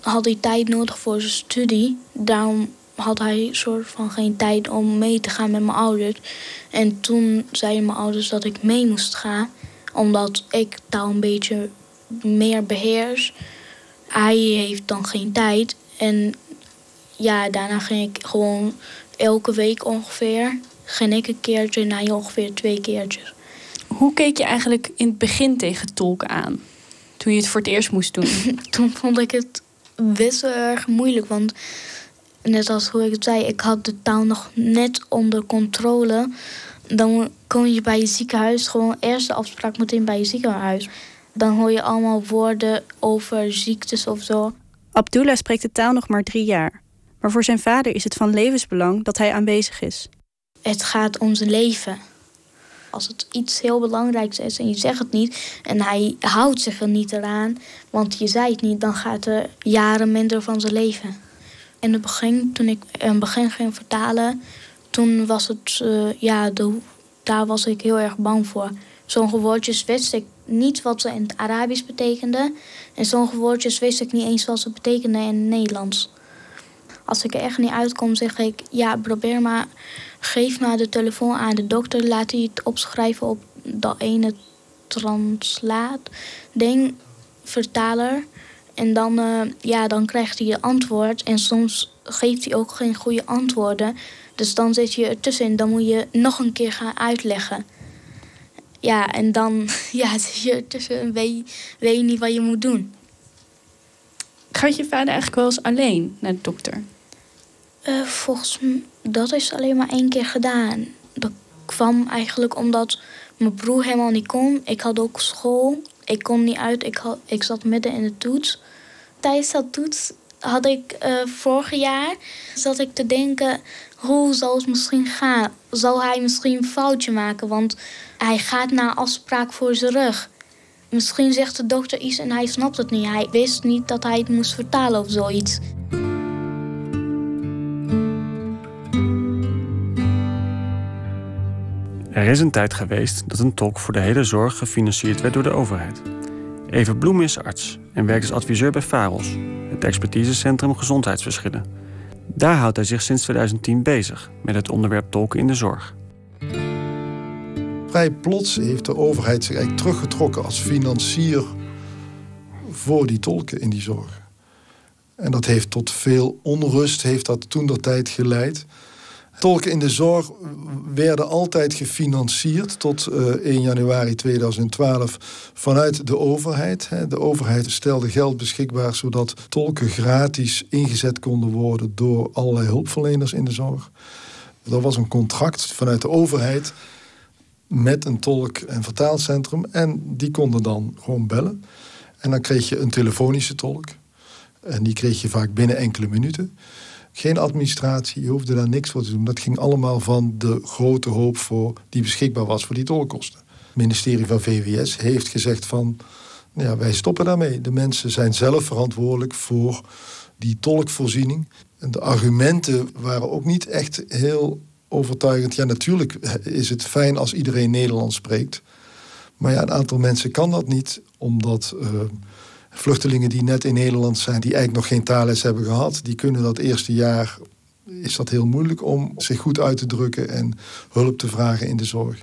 had 0.00 0.24
hij 0.24 0.38
tijd 0.40 0.68
nodig 0.68 0.98
voor 0.98 1.20
zijn 1.20 1.32
studie. 1.32 1.98
Daarom 2.12 2.74
had 2.94 3.18
hij 3.18 3.48
soort 3.52 3.86
van 3.86 4.10
geen 4.10 4.36
tijd 4.36 4.68
om 4.68 4.98
mee 4.98 5.20
te 5.20 5.30
gaan 5.30 5.50
met 5.50 5.62
mijn 5.62 5.78
ouders. 5.78 6.20
En 6.70 7.00
toen 7.00 7.48
zeiden 7.52 7.84
mijn 7.84 7.98
ouders 7.98 8.28
dat 8.28 8.44
ik 8.44 8.62
mee 8.62 8.86
moest 8.86 9.14
gaan, 9.14 9.50
omdat 9.94 10.44
ik 10.50 10.78
taal 10.88 11.08
een 11.08 11.20
beetje 11.20 11.68
meer 12.22 12.64
beheers. 12.64 13.32
Hij 14.06 14.36
heeft 14.36 14.88
dan 14.88 15.06
geen 15.06 15.32
tijd. 15.32 15.76
En 15.96 16.34
ja, 17.16 17.50
daarna 17.50 17.78
ging 17.78 18.16
ik 18.16 18.26
gewoon 18.26 18.74
elke 19.16 19.52
week 19.52 19.84
ongeveer. 19.84 20.58
Ging 20.88 21.14
ik 21.14 21.28
een 21.28 21.40
keertje 21.40 21.80
en 21.80 21.92
hij 21.92 22.10
ongeveer 22.10 22.54
twee 22.54 22.80
keertjes. 22.80 23.34
Hoe 23.86 24.14
keek 24.14 24.36
je 24.36 24.44
eigenlijk 24.44 24.90
in 24.96 25.08
het 25.08 25.18
begin 25.18 25.56
tegen 25.56 25.94
tolken 25.94 26.28
aan? 26.28 26.60
Toen 27.16 27.32
je 27.32 27.38
het 27.38 27.48
voor 27.48 27.60
het 27.60 27.68
eerst 27.68 27.92
moest 27.92 28.14
doen? 28.14 28.28
toen 28.70 28.90
vond 28.90 29.18
ik 29.18 29.30
het 29.30 29.62
best 29.96 30.40
wel 30.40 30.52
erg 30.52 30.86
moeilijk. 30.86 31.26
Want 31.26 31.52
net 32.42 32.70
als 32.70 32.88
hoe 32.88 33.04
ik 33.04 33.12
het 33.12 33.24
zei, 33.24 33.44
ik 33.44 33.60
had 33.60 33.84
de 33.84 34.02
taal 34.02 34.24
nog 34.24 34.50
net 34.54 35.04
onder 35.08 35.44
controle. 35.44 36.30
Dan 36.86 37.30
kom 37.46 37.66
je 37.66 37.80
bij 37.80 37.98
je 37.98 38.06
ziekenhuis 38.06 38.68
gewoon 38.68 38.96
eerste 39.00 39.34
afspraak 39.34 39.78
meteen 39.78 40.04
bij 40.04 40.18
je 40.18 40.24
ziekenhuis. 40.24 40.88
Dan 41.32 41.56
hoor 41.56 41.72
je 41.72 41.82
allemaal 41.82 42.24
woorden 42.24 42.84
over 42.98 43.52
ziektes 43.52 44.06
of 44.06 44.22
zo. 44.22 44.54
Abdullah 44.92 45.36
spreekt 45.36 45.62
de 45.62 45.72
taal 45.72 45.92
nog 45.92 46.08
maar 46.08 46.22
drie 46.22 46.44
jaar. 46.44 46.80
Maar 47.20 47.30
voor 47.30 47.44
zijn 47.44 47.58
vader 47.58 47.94
is 47.94 48.04
het 48.04 48.14
van 48.14 48.34
levensbelang 48.34 49.04
dat 49.04 49.18
hij 49.18 49.32
aanwezig 49.32 49.80
is. 49.80 50.08
Het 50.68 50.82
gaat 50.82 51.18
om 51.18 51.34
zijn 51.34 51.50
leven. 51.50 51.98
Als 52.90 53.06
het 53.06 53.26
iets 53.32 53.60
heel 53.60 53.80
belangrijks 53.80 54.38
is 54.38 54.58
en 54.58 54.68
je 54.68 54.74
zegt 54.74 54.98
het 54.98 55.12
niet 55.12 55.58
en 55.62 55.82
hij 55.82 56.16
houdt 56.20 56.60
zich 56.60 56.80
er 56.80 56.88
niet 56.88 57.12
eraan, 57.12 57.58
want 57.90 58.18
je 58.18 58.26
zei 58.26 58.52
het 58.52 58.60
niet, 58.60 58.80
dan 58.80 58.94
gaat 58.94 59.26
er 59.26 59.50
jaren 59.58 60.12
minder 60.12 60.42
van 60.42 60.60
zijn 60.60 60.72
leven. 60.72 61.16
In 61.78 61.92
het 61.92 62.02
begin, 62.02 62.52
toen 62.52 62.68
ik 62.68 62.82
in 62.98 63.08
het 63.08 63.18
begin 63.18 63.50
ging 63.50 63.74
vertalen, 63.74 64.42
toen 64.90 65.26
was 65.26 65.48
het, 65.48 65.80
uh, 65.82 66.12
ja, 66.20 66.50
daar 67.22 67.46
was 67.46 67.66
ik 67.66 67.80
heel 67.80 67.98
erg 67.98 68.16
bang 68.16 68.46
voor. 68.46 68.70
Sommige 69.06 69.38
woordjes 69.38 69.84
wist 69.84 70.12
ik 70.12 70.24
niet 70.44 70.82
wat 70.82 71.00
ze 71.00 71.08
in 71.08 71.22
het 71.22 71.36
Arabisch 71.36 71.84
betekenden. 71.84 72.56
En 72.94 73.04
sommige 73.04 73.36
woordjes 73.36 73.78
wist 73.78 74.00
ik 74.00 74.12
niet 74.12 74.26
eens 74.26 74.44
wat 74.44 74.58
ze 74.58 74.70
betekenden 74.70 75.20
in 75.20 75.26
het 75.26 75.48
Nederlands. 75.48 76.10
Als 77.06 77.24
ik 77.24 77.34
er 77.34 77.40
echt 77.40 77.58
niet 77.58 77.70
uitkom, 77.70 78.14
zeg 78.14 78.38
ik: 78.38 78.62
Ja, 78.70 78.96
probeer 78.96 79.40
maar. 79.40 79.66
Geef 80.18 80.60
maar 80.60 80.76
de 80.76 80.88
telefoon 80.88 81.36
aan 81.36 81.54
de 81.54 81.66
dokter. 81.66 82.06
Laat 82.06 82.30
hij 82.30 82.40
het 82.40 82.62
opschrijven 82.62 83.26
op 83.26 83.38
dat 83.62 83.94
ene 83.98 84.34
translaat-ding, 84.86 86.94
vertaler. 87.44 88.24
En 88.74 88.92
dan, 88.92 89.18
uh, 89.18 89.40
ja, 89.60 89.88
dan 89.88 90.06
krijgt 90.06 90.38
hij 90.38 90.46
je 90.46 90.60
antwoord. 90.60 91.22
En 91.22 91.38
soms 91.38 91.92
geeft 92.02 92.44
hij 92.44 92.54
ook 92.54 92.70
geen 92.70 92.94
goede 92.94 93.26
antwoorden. 93.26 93.96
Dus 94.34 94.54
dan 94.54 94.74
zit 94.74 94.94
je 94.94 95.06
ertussen. 95.06 95.56
Dan 95.56 95.68
moet 95.68 95.86
je 95.86 96.06
nog 96.12 96.38
een 96.38 96.52
keer 96.52 96.72
gaan 96.72 96.98
uitleggen. 96.98 97.66
Ja, 98.80 99.12
en 99.12 99.32
dan 99.32 99.68
ja, 100.02 100.18
zit 100.18 100.42
je 100.42 100.52
ertussen 100.52 101.00
en 101.00 101.12
weet, 101.12 101.76
weet 101.78 101.96
je 101.96 102.02
niet 102.02 102.18
wat 102.18 102.32
je 102.32 102.40
moet 102.40 102.62
doen. 102.62 102.94
Gaat 104.52 104.76
je 104.76 104.84
vader 104.84 105.08
eigenlijk 105.08 105.36
wel 105.36 105.44
eens 105.44 105.62
alleen 105.62 106.16
naar 106.20 106.32
de 106.32 106.38
dokter? 106.42 106.82
Uh, 107.88 108.02
volgens 108.02 108.58
mij, 108.60 108.82
dat 109.02 109.32
is 109.32 109.52
alleen 109.52 109.76
maar 109.76 109.88
één 109.88 110.08
keer 110.08 110.26
gedaan. 110.26 110.86
Dat 111.14 111.30
kwam 111.64 112.08
eigenlijk 112.08 112.56
omdat 112.56 112.98
mijn 113.36 113.54
broer 113.54 113.84
helemaal 113.84 114.10
niet 114.10 114.26
kon. 114.26 114.60
Ik 114.64 114.80
had 114.80 114.98
ook 114.98 115.20
school. 115.20 115.82
Ik 116.04 116.22
kon 116.22 116.44
niet 116.44 116.56
uit. 116.56 116.84
Ik, 116.84 116.96
had, 116.96 117.18
ik 117.24 117.42
zat 117.42 117.64
midden 117.64 117.92
in 117.92 118.02
de 118.02 118.18
toets. 118.18 118.60
Tijdens 119.20 119.52
dat 119.52 119.72
toets 119.72 120.12
had 120.38 120.66
ik 120.66 120.96
uh, 121.04 121.26
vorig 121.26 121.74
jaar 121.74 122.14
zat 122.54 122.78
ik 122.78 122.94
te 122.94 123.06
denken 123.06 123.60
hoe 123.96 124.34
zal 124.34 124.56
het 124.56 124.66
misschien 124.66 125.06
gaan? 125.06 125.52
Zal 125.70 126.02
hij 126.02 126.20
misschien 126.20 126.56
een 126.56 126.64
foutje 126.64 127.12
maken? 127.12 127.48
Want 127.48 127.76
hij 128.18 128.38
gaat 128.38 128.70
naar 128.70 128.94
afspraak 128.94 129.52
voor 129.52 129.74
zijn 129.74 129.92
rug. 129.92 130.30
Misschien 130.88 131.32
zegt 131.32 131.56
de 131.56 131.66
dokter 131.66 131.98
iets 131.98 132.18
en 132.18 132.30
hij 132.30 132.46
snapt 132.46 132.76
het 132.76 132.90
niet. 132.90 133.06
Hij 133.06 133.28
wist 133.30 133.64
niet 133.64 133.88
dat 133.88 134.02
hij 134.02 134.18
het 134.18 134.28
moest 134.28 134.54
vertalen 134.54 135.00
of 135.00 135.10
zoiets. 135.10 135.58
Er 142.16 142.26
is 142.26 142.40
een 142.40 142.50
tijd 142.50 142.74
geweest 142.74 143.22
dat 143.26 143.38
een 143.38 143.54
tolk 143.54 143.78
voor 143.78 143.92
de 143.92 144.00
hele 144.00 144.24
zorg 144.24 144.58
gefinancierd 144.58 145.20
werd 145.20 145.34
door 145.34 145.42
de 145.42 145.50
overheid. 145.50 146.02
Even 146.70 146.98
Bloem 146.98 147.22
is 147.22 147.38
arts 147.38 147.78
en 147.92 148.06
werkt 148.06 148.22
als 148.22 148.32
adviseur 148.32 148.70
bij 148.70 148.82
FAROS, 148.82 149.36
het 149.70 149.84
expertisecentrum 149.84 150.76
gezondheidsverschillen. 150.76 151.64
Daar 152.26 152.56
houdt 152.56 152.76
hij 152.76 152.84
zich 152.84 153.02
sinds 153.02 153.22
2010 153.22 153.82
bezig 153.82 154.30
met 154.42 154.54
het 154.54 154.70
onderwerp 154.70 155.10
tolken 155.10 155.40
in 155.40 155.46
de 155.46 155.54
zorg. 155.54 155.94
Vrij 157.86 158.10
plots 158.10 158.56
heeft 158.56 158.84
de 158.84 158.96
overheid 158.96 159.44
zich 159.44 159.56
eigenlijk 159.56 159.82
teruggetrokken 159.82 160.44
als 160.44 160.58
financier 160.58 161.44
voor 162.70 163.06
die 163.06 163.18
tolken 163.18 163.60
in 163.60 163.70
die 163.70 163.80
zorg. 163.80 164.22
En 165.16 165.30
dat 165.30 165.44
heeft 165.44 165.70
tot 165.70 165.90
veel 165.90 166.38
onrust, 166.42 167.02
heeft 167.02 167.26
dat 167.26 167.50
toen 167.50 167.66
de 167.66 167.76
tijd 167.76 168.08
geleid. 168.08 168.66
Tolken 169.38 169.70
in 169.70 169.78
de 169.78 169.90
zorg 169.90 170.30
werden 170.94 171.28
altijd 171.28 171.74
gefinancierd 171.74 172.80
tot 172.80 173.06
1 173.06 173.40
eh, 173.42 173.62
januari 173.62 174.14
2012 174.14 175.16
vanuit 175.54 176.06
de 176.06 176.18
overheid. 176.18 176.88
De 177.08 177.20
overheid 177.20 177.70
stelde 177.70 178.10
geld 178.10 178.36
beschikbaar 178.36 178.94
zodat 178.94 179.34
tolken 179.48 179.88
gratis 179.88 180.64
ingezet 180.68 181.18
konden 181.18 181.50
worden 181.50 181.92
door 181.94 182.30
allerlei 182.32 182.66
hulpverleners 182.66 183.32
in 183.32 183.44
de 183.44 183.50
zorg. 183.50 183.90
Dat 184.62 184.82
was 184.82 184.96
een 184.96 185.08
contract 185.08 185.72
vanuit 185.72 186.00
de 186.00 186.08
overheid 186.08 186.72
met 187.66 188.04
een 188.04 188.18
tolk- 188.18 188.58
en 188.58 188.82
vertaalcentrum. 188.82 189.64
En 189.64 190.02
die 190.16 190.30
konden 190.30 190.62
dan 190.62 190.96
gewoon 191.00 191.26
bellen. 191.26 191.64
En 192.18 192.30
dan 192.30 192.40
kreeg 192.40 192.68
je 192.68 192.78
een 192.78 192.90
telefonische 192.90 193.54
tolk. 193.54 193.86
En 194.60 194.82
die 194.82 194.94
kreeg 194.94 195.20
je 195.20 195.28
vaak 195.28 195.54
binnen 195.54 195.76
enkele 195.76 196.08
minuten. 196.08 196.56
Geen 197.18 197.38
administratie, 197.38 198.22
je 198.22 198.28
hoefde 198.28 198.54
daar 198.54 198.68
niks 198.68 198.90
voor 198.90 199.02
te 199.02 199.10
doen. 199.10 199.24
Dat 199.24 199.40
ging 199.40 199.58
allemaal 199.58 200.00
van 200.00 200.34
de 200.38 200.60
grote 200.62 201.08
hoop 201.08 201.36
voor 201.36 201.72
die 201.88 202.02
beschikbaar 202.02 202.44
was 202.44 202.66
voor 202.66 202.74
die 202.74 202.84
tolkkosten. 202.84 203.40
Het 203.66 203.76
ministerie 203.76 204.26
van 204.26 204.40
VWS 204.40 204.96
heeft 204.96 205.28
gezegd 205.28 205.66
van... 205.66 205.96
Ja, 206.54 206.76
wij 206.76 206.92
stoppen 206.92 207.24
daarmee. 207.24 207.60
De 207.60 207.70
mensen 207.70 208.10
zijn 208.10 208.34
zelf 208.34 208.64
verantwoordelijk 208.64 209.34
voor 209.34 209.80
die 210.38 210.56
tolkvoorziening. 210.60 211.48
En 211.78 211.90
de 211.90 212.00
argumenten 212.00 212.88
waren 212.98 213.30
ook 213.30 213.44
niet 213.44 213.66
echt 213.66 214.04
heel 214.08 214.62
overtuigend. 214.88 215.54
Ja, 215.54 215.64
natuurlijk 215.64 216.12
is 216.42 216.68
het 216.70 216.82
fijn 216.82 217.16
als 217.16 217.32
iedereen 217.32 217.70
Nederlands 217.70 218.16
spreekt. 218.16 218.62
Maar 219.36 219.52
ja, 219.52 219.62
een 219.62 219.72
aantal 219.72 219.98
mensen 219.98 220.30
kan 220.30 220.50
dat 220.50 220.68
niet, 220.68 221.00
omdat... 221.18 221.74
Uh, 221.80 221.88
Vluchtelingen 222.78 223.28
die 223.28 223.42
net 223.42 223.64
in 223.64 223.74
Nederland 223.74 224.18
zijn, 224.18 224.40
die 224.40 224.54
eigenlijk 224.54 224.82
nog 224.82 224.88
geen 224.88 225.04
taalles 225.04 225.42
hebben 225.42 225.64
gehad, 225.64 226.00
die 226.02 226.14
kunnen 226.14 226.42
dat 226.42 226.58
eerste 226.58 226.92
jaar, 226.92 227.38
is 227.86 228.16
dat 228.16 228.28
heel 228.28 228.46
moeilijk 228.46 228.84
om 228.84 229.12
zich 229.16 229.38
goed 229.38 229.60
uit 229.60 229.76
te 229.76 229.86
drukken 229.86 230.28
en 230.28 230.58
hulp 230.90 231.18
te 231.18 231.28
vragen 231.28 231.68
in 231.68 231.76
de 231.76 231.84
zorg. 231.84 232.22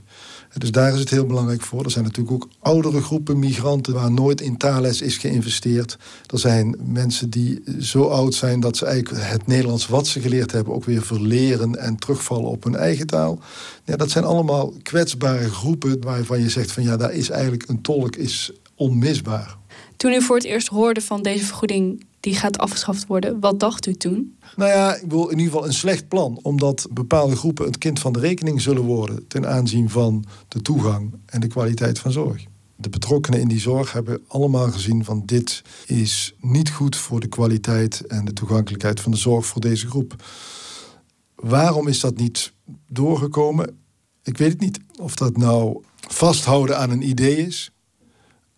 Dus 0.57 0.71
daar 0.71 0.93
is 0.93 0.99
het 0.99 1.09
heel 1.09 1.25
belangrijk 1.25 1.61
voor. 1.61 1.83
Er 1.83 1.91
zijn 1.91 2.03
natuurlijk 2.03 2.33
ook 2.33 2.49
oudere 2.59 3.01
groepen 3.01 3.39
migranten 3.39 3.93
waar 3.93 4.11
nooit 4.11 4.41
in 4.41 4.57
taalles 4.57 5.01
is 5.01 5.17
geïnvesteerd. 5.17 5.97
Er 6.27 6.39
zijn 6.39 6.75
mensen 6.85 7.29
die 7.29 7.63
zo 7.79 8.03
oud 8.03 8.33
zijn 8.33 8.59
dat 8.59 8.77
ze 8.77 8.85
eigenlijk 8.85 9.23
het 9.25 9.47
Nederlands 9.47 9.87
wat 9.87 10.07
ze 10.07 10.19
geleerd 10.19 10.51
hebben 10.51 10.73
ook 10.73 10.85
weer 10.85 11.01
verleren 11.01 11.79
en 11.79 11.95
terugvallen 11.95 12.49
op 12.49 12.63
hun 12.63 12.75
eigen 12.75 13.07
taal. 13.07 13.39
Ja, 13.83 13.95
dat 13.95 14.11
zijn 14.11 14.23
allemaal 14.23 14.73
kwetsbare 14.83 15.49
groepen 15.49 16.01
waarvan 16.01 16.41
je 16.41 16.49
zegt 16.49 16.71
van 16.71 16.83
ja, 16.83 16.97
daar 16.97 17.13
is 17.13 17.29
eigenlijk 17.29 17.69
een 17.69 17.81
tolk 17.81 18.15
is 18.15 18.51
onmisbaar. 18.75 19.57
Toen 19.97 20.11
u 20.11 20.21
voor 20.21 20.35
het 20.35 20.45
eerst 20.45 20.67
hoorde 20.67 21.01
van 21.01 21.21
deze 21.21 21.45
vergoeding 21.45 22.05
die 22.19 22.35
gaat 22.35 22.57
afgeschaft 22.57 23.07
worden, 23.07 23.39
wat 23.39 23.59
dacht 23.59 23.85
u 23.85 23.93
toen? 23.93 24.37
Nou 24.55 24.69
ja, 24.69 24.95
ik 24.95 25.09
wil 25.09 25.27
in 25.27 25.37
ieder 25.37 25.51
geval 25.51 25.67
een 25.67 25.73
slecht 25.73 26.07
plan, 26.07 26.39
omdat 26.41 26.87
bepaalde 26.91 27.35
groepen 27.35 27.65
het 27.65 27.77
kind 27.77 27.99
van 27.99 28.13
de 28.13 28.19
rekening 28.19 28.61
zullen 28.61 28.83
worden 28.83 29.27
ten 29.27 29.47
aanzien 29.47 29.89
van 29.89 30.25
de 30.47 30.61
toegang 30.61 31.13
en 31.25 31.39
de 31.39 31.47
kwaliteit 31.47 31.99
van 31.99 32.11
zorg. 32.11 32.45
De 32.75 32.89
betrokkenen 32.89 33.39
in 33.39 33.47
die 33.47 33.59
zorg 33.59 33.91
hebben 33.91 34.21
allemaal 34.27 34.71
gezien 34.71 35.03
van 35.03 35.23
dit 35.25 35.61
is 35.85 36.35
niet 36.39 36.71
goed 36.71 36.95
voor 36.95 37.19
de 37.19 37.27
kwaliteit 37.27 38.07
en 38.07 38.25
de 38.25 38.33
toegankelijkheid 38.33 38.99
van 38.99 39.11
de 39.11 39.17
zorg 39.17 39.45
voor 39.45 39.61
deze 39.61 39.87
groep. 39.87 40.15
Waarom 41.35 41.87
is 41.87 41.99
dat 41.99 42.17
niet 42.17 42.53
doorgekomen? 42.87 43.77
Ik 44.23 44.37
weet 44.37 44.51
het 44.51 44.59
niet. 44.59 44.79
Of 44.99 45.15
dat 45.15 45.37
nou 45.37 45.83
vasthouden 46.07 46.77
aan 46.77 46.89
een 46.89 47.09
idee 47.09 47.37
is, 47.37 47.71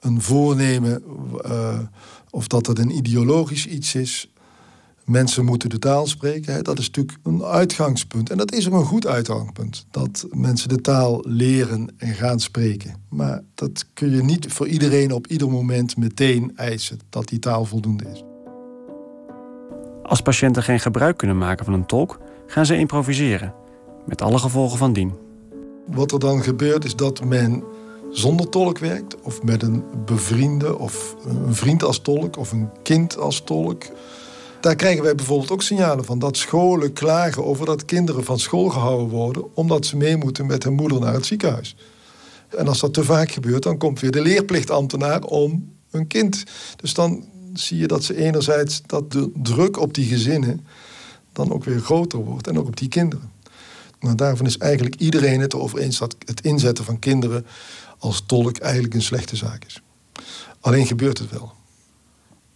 een 0.05 0.21
voornemen, 0.21 1.03
uh, 1.45 1.79
of 2.29 2.47
dat 2.47 2.67
het 2.67 2.79
een 2.79 2.97
ideologisch 2.97 3.67
iets 3.67 3.95
is. 3.95 4.29
Mensen 5.03 5.45
moeten 5.45 5.69
de 5.69 5.79
taal 5.79 6.07
spreken. 6.07 6.53
Hè? 6.53 6.62
Dat 6.62 6.79
is 6.79 6.85
natuurlijk 6.85 7.17
een 7.24 7.43
uitgangspunt. 7.43 8.29
En 8.29 8.38
dat 8.38 8.53
is 8.53 8.67
ook 8.67 8.74
een 8.74 8.85
goed 8.85 9.07
uitgangspunt. 9.07 9.85
Dat 9.91 10.27
mensen 10.31 10.69
de 10.69 10.81
taal 10.81 11.24
leren 11.27 11.93
en 11.97 12.13
gaan 12.13 12.39
spreken. 12.39 12.95
Maar 13.09 13.41
dat 13.55 13.85
kun 13.93 14.09
je 14.09 14.24
niet 14.24 14.53
voor 14.53 14.67
iedereen 14.67 15.12
op 15.12 15.27
ieder 15.27 15.50
moment 15.50 15.97
meteen 15.97 16.51
eisen 16.55 17.00
dat 17.09 17.27
die 17.27 17.39
taal 17.39 17.65
voldoende 17.65 18.03
is. 18.13 18.24
Als 20.03 20.21
patiënten 20.21 20.63
geen 20.63 20.79
gebruik 20.79 21.17
kunnen 21.17 21.38
maken 21.38 21.65
van 21.65 21.74
een 21.74 21.85
tolk, 21.85 22.19
gaan 22.47 22.65
ze 22.65 22.77
improviseren. 22.77 23.53
Met 24.05 24.21
alle 24.21 24.39
gevolgen 24.39 24.77
van 24.77 24.93
dien. 24.93 25.13
Wat 25.88 26.12
er 26.12 26.19
dan 26.19 26.43
gebeurt 26.43 26.85
is 26.85 26.95
dat 26.95 27.25
men 27.25 27.63
zonder 28.17 28.50
tolk 28.50 28.77
werkt, 28.77 29.15
of 29.22 29.43
met 29.43 29.63
een 29.63 29.84
bevriende 30.05 30.79
of 30.79 31.15
een 31.25 31.55
vriend 31.55 31.84
als 31.84 32.00
tolk 32.00 32.38
of 32.38 32.51
een 32.51 32.69
kind 32.84 33.17
als 33.17 33.41
tolk. 33.41 33.84
Daar 34.62 34.75
krijgen 34.75 35.03
wij 35.03 35.15
bijvoorbeeld 35.15 35.51
ook 35.51 35.62
signalen 35.62 36.05
van 36.05 36.19
dat 36.19 36.38
scholen 36.38 36.93
klagen 36.93 37.45
over 37.45 37.65
dat 37.65 37.86
kinderen 37.86 38.24
van 38.24 38.39
school 38.39 38.69
gehouden 38.69 39.07
worden 39.07 39.55
omdat 39.55 39.86
ze 39.86 39.98
mee 39.98 40.17
moeten 40.17 40.45
met 40.45 40.63
hun 40.63 40.74
moeder 40.74 41.00
naar 41.00 41.13
het 41.13 41.25
ziekenhuis. 41.25 41.75
En 42.57 42.67
als 42.67 42.79
dat 42.79 42.93
te 42.93 43.03
vaak 43.03 43.31
gebeurt, 43.31 43.63
dan 43.63 43.77
komt 43.77 44.00
weer 44.00 44.12
de 44.12 44.22
leerplichtambtenaar 44.22 45.24
om 45.24 45.74
een 45.91 46.07
kind. 46.07 46.43
Dus 46.75 46.93
dan 46.93 47.25
zie 47.53 47.77
je 47.77 47.88
dat 47.88 48.03
ze 48.03 48.15
enerzijds 48.15 48.81
dat 48.86 49.12
de 49.12 49.31
druk 49.34 49.79
op 49.79 49.93
die 49.93 50.05
gezinnen 50.05 50.65
dan 51.34 51.51
ook 51.51 51.63
weer 51.63 51.79
groter 51.79 52.19
wordt 52.19 52.48
en 52.48 52.60
ook 52.60 52.67
op 52.67 52.77
die 52.77 52.89
kinderen. 52.89 53.31
Maar 54.00 54.15
daarvan 54.15 54.45
is 54.45 54.57
eigenlijk 54.57 54.95
iedereen 54.95 55.41
het 55.41 55.53
erover 55.53 55.79
eens 55.79 55.98
dat 55.98 56.15
het 56.25 56.41
inzetten 56.41 56.86
van 56.86 57.00
kinderen 57.00 57.45
als 57.98 58.24
tolk 58.25 58.58
eigenlijk 58.58 58.94
een 58.94 59.02
slechte 59.02 59.36
zaak 59.36 59.66
is. 59.66 59.82
Alleen 60.60 60.88
gebeurt 60.88 61.18
het 61.18 61.32
wel. 61.32 61.54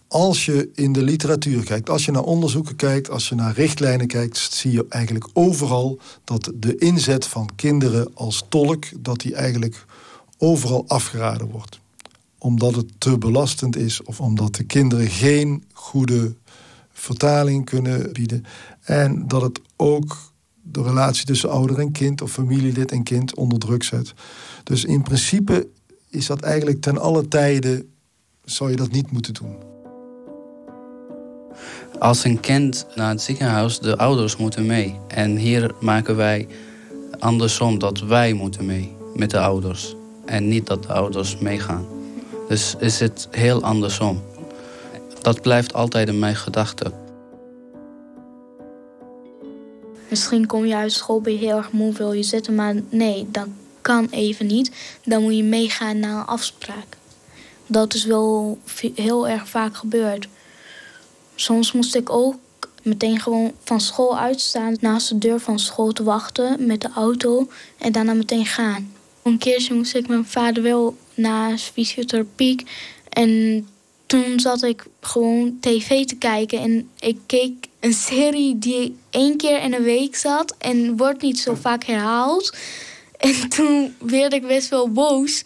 Als 0.08 0.44
je 0.44 0.70
in 0.74 0.92
de 0.92 1.02
literatuur 1.02 1.64
kijkt, 1.64 1.90
als 1.90 2.04
je 2.04 2.12
naar 2.12 2.22
onderzoeken 2.22 2.76
kijkt, 2.76 3.10
als 3.10 3.28
je 3.28 3.34
naar 3.34 3.54
richtlijnen 3.54 4.06
kijkt, 4.06 4.38
zie 4.38 4.72
je 4.72 4.86
eigenlijk 4.88 5.28
overal 5.32 5.98
dat 6.24 6.52
de 6.54 6.76
inzet 6.76 7.26
van 7.26 7.48
kinderen 7.56 8.14
als 8.14 8.44
tolk, 8.48 8.84
dat 9.04 9.20
die 9.20 9.34
eigenlijk 9.34 9.84
overal 10.38 10.84
afgeraden 10.88 11.50
wordt. 11.50 11.80
Omdat 12.38 12.74
het 12.74 12.86
te 12.98 13.18
belastend 13.18 13.76
is 13.76 14.02
of 14.02 14.20
omdat 14.20 14.54
de 14.54 14.64
kinderen 14.64 15.08
geen 15.08 15.64
goede 15.72 16.34
vertaling 16.92 17.64
kunnen 17.64 18.12
bieden. 18.12 18.44
En 18.82 19.28
dat 19.28 19.42
het 19.42 19.60
ook 19.76 20.29
de 20.72 20.82
relatie 20.82 21.26
tussen 21.26 21.50
ouder 21.50 21.78
en 21.78 21.92
kind 21.92 22.22
of 22.22 22.32
familielid 22.32 22.92
en 22.92 23.02
kind 23.02 23.34
onder 23.34 23.58
druk 23.58 23.82
zet. 23.82 24.12
Dus 24.64 24.84
in 24.84 25.02
principe 25.02 25.68
is 26.08 26.26
dat 26.26 26.40
eigenlijk 26.40 26.80
ten 26.80 26.98
alle 26.98 27.28
tijde 27.28 27.86
zou 28.44 28.70
je 28.70 28.76
dat 28.76 28.90
niet 28.90 29.10
moeten 29.10 29.34
doen. 29.34 29.56
Als 31.98 32.24
een 32.24 32.40
kind 32.40 32.86
naar 32.94 33.10
het 33.10 33.22
ziekenhuis, 33.22 33.78
de 33.78 33.96
ouders 33.96 34.36
moeten 34.36 34.66
mee. 34.66 34.98
En 35.08 35.36
hier 35.36 35.74
maken 35.80 36.16
wij 36.16 36.48
andersom 37.18 37.78
dat 37.78 38.00
wij 38.00 38.32
moeten 38.32 38.66
mee 38.66 38.92
met 39.14 39.30
de 39.30 39.40
ouders. 39.40 39.94
En 40.24 40.48
niet 40.48 40.66
dat 40.66 40.82
de 40.82 40.92
ouders 40.92 41.38
meegaan. 41.38 41.86
Dus 42.48 42.74
is 42.78 43.00
het 43.00 43.28
heel 43.30 43.62
andersom. 43.62 44.22
Dat 45.20 45.40
blijft 45.40 45.72
altijd 45.72 46.08
in 46.08 46.18
mijn 46.18 46.36
gedachten. 46.36 46.92
Misschien 50.10 50.46
kom 50.46 50.66
je 50.66 50.74
uit 50.74 50.92
school, 50.92 51.20
ben 51.20 51.32
je 51.32 51.38
heel 51.38 51.56
erg 51.56 51.72
moe, 51.72 51.92
wil 51.92 52.12
je 52.12 52.22
zitten. 52.22 52.54
Maar 52.54 52.74
nee, 52.88 53.26
dat 53.30 53.46
kan 53.80 54.08
even 54.10 54.46
niet. 54.46 54.70
Dan 55.04 55.22
moet 55.22 55.36
je 55.36 55.42
meegaan 55.42 55.98
naar 55.98 56.18
een 56.18 56.26
afspraak. 56.26 56.96
Dat 57.66 57.94
is 57.94 58.04
wel 58.04 58.58
heel 58.94 59.28
erg 59.28 59.48
vaak 59.48 59.76
gebeurd. 59.76 60.28
Soms 61.34 61.72
moest 61.72 61.94
ik 61.94 62.10
ook 62.10 62.34
meteen 62.82 63.20
gewoon 63.20 63.52
van 63.64 63.80
school 63.80 64.18
uitstaan... 64.18 64.76
naast 64.80 65.08
de 65.08 65.18
deur 65.18 65.40
van 65.40 65.58
school 65.58 65.92
te 65.92 66.02
wachten 66.02 66.66
met 66.66 66.80
de 66.80 66.90
auto 66.94 67.48
en 67.78 67.92
daarna 67.92 68.12
meteen 68.12 68.46
gaan. 68.46 68.92
Een 69.22 69.38
keertje 69.38 69.74
moest 69.74 69.94
ik 69.94 70.08
mijn 70.08 70.26
vader 70.26 70.62
wel 70.62 70.96
naar 71.14 71.58
fysiotherapie... 71.58 72.66
en 73.08 73.66
toen 74.06 74.40
zat 74.40 74.62
ik 74.62 74.84
gewoon 75.00 75.56
tv 75.60 76.04
te 76.04 76.16
kijken 76.16 76.58
en 76.58 76.88
ik 76.98 77.18
keek 77.26 77.68
een 77.80 77.92
serie 77.92 78.58
die 78.58 78.96
één 79.10 79.36
keer 79.36 79.62
in 79.62 79.74
een 79.74 79.82
week 79.82 80.16
zat 80.16 80.54
en 80.58 80.96
wordt 80.96 81.22
niet 81.22 81.38
zo 81.38 81.54
vaak 81.54 81.84
herhaald. 81.84 82.56
En 83.18 83.48
toen 83.48 83.94
werd 83.98 84.32
ik 84.32 84.46
best 84.46 84.68
wel 84.68 84.90
boos, 84.90 85.44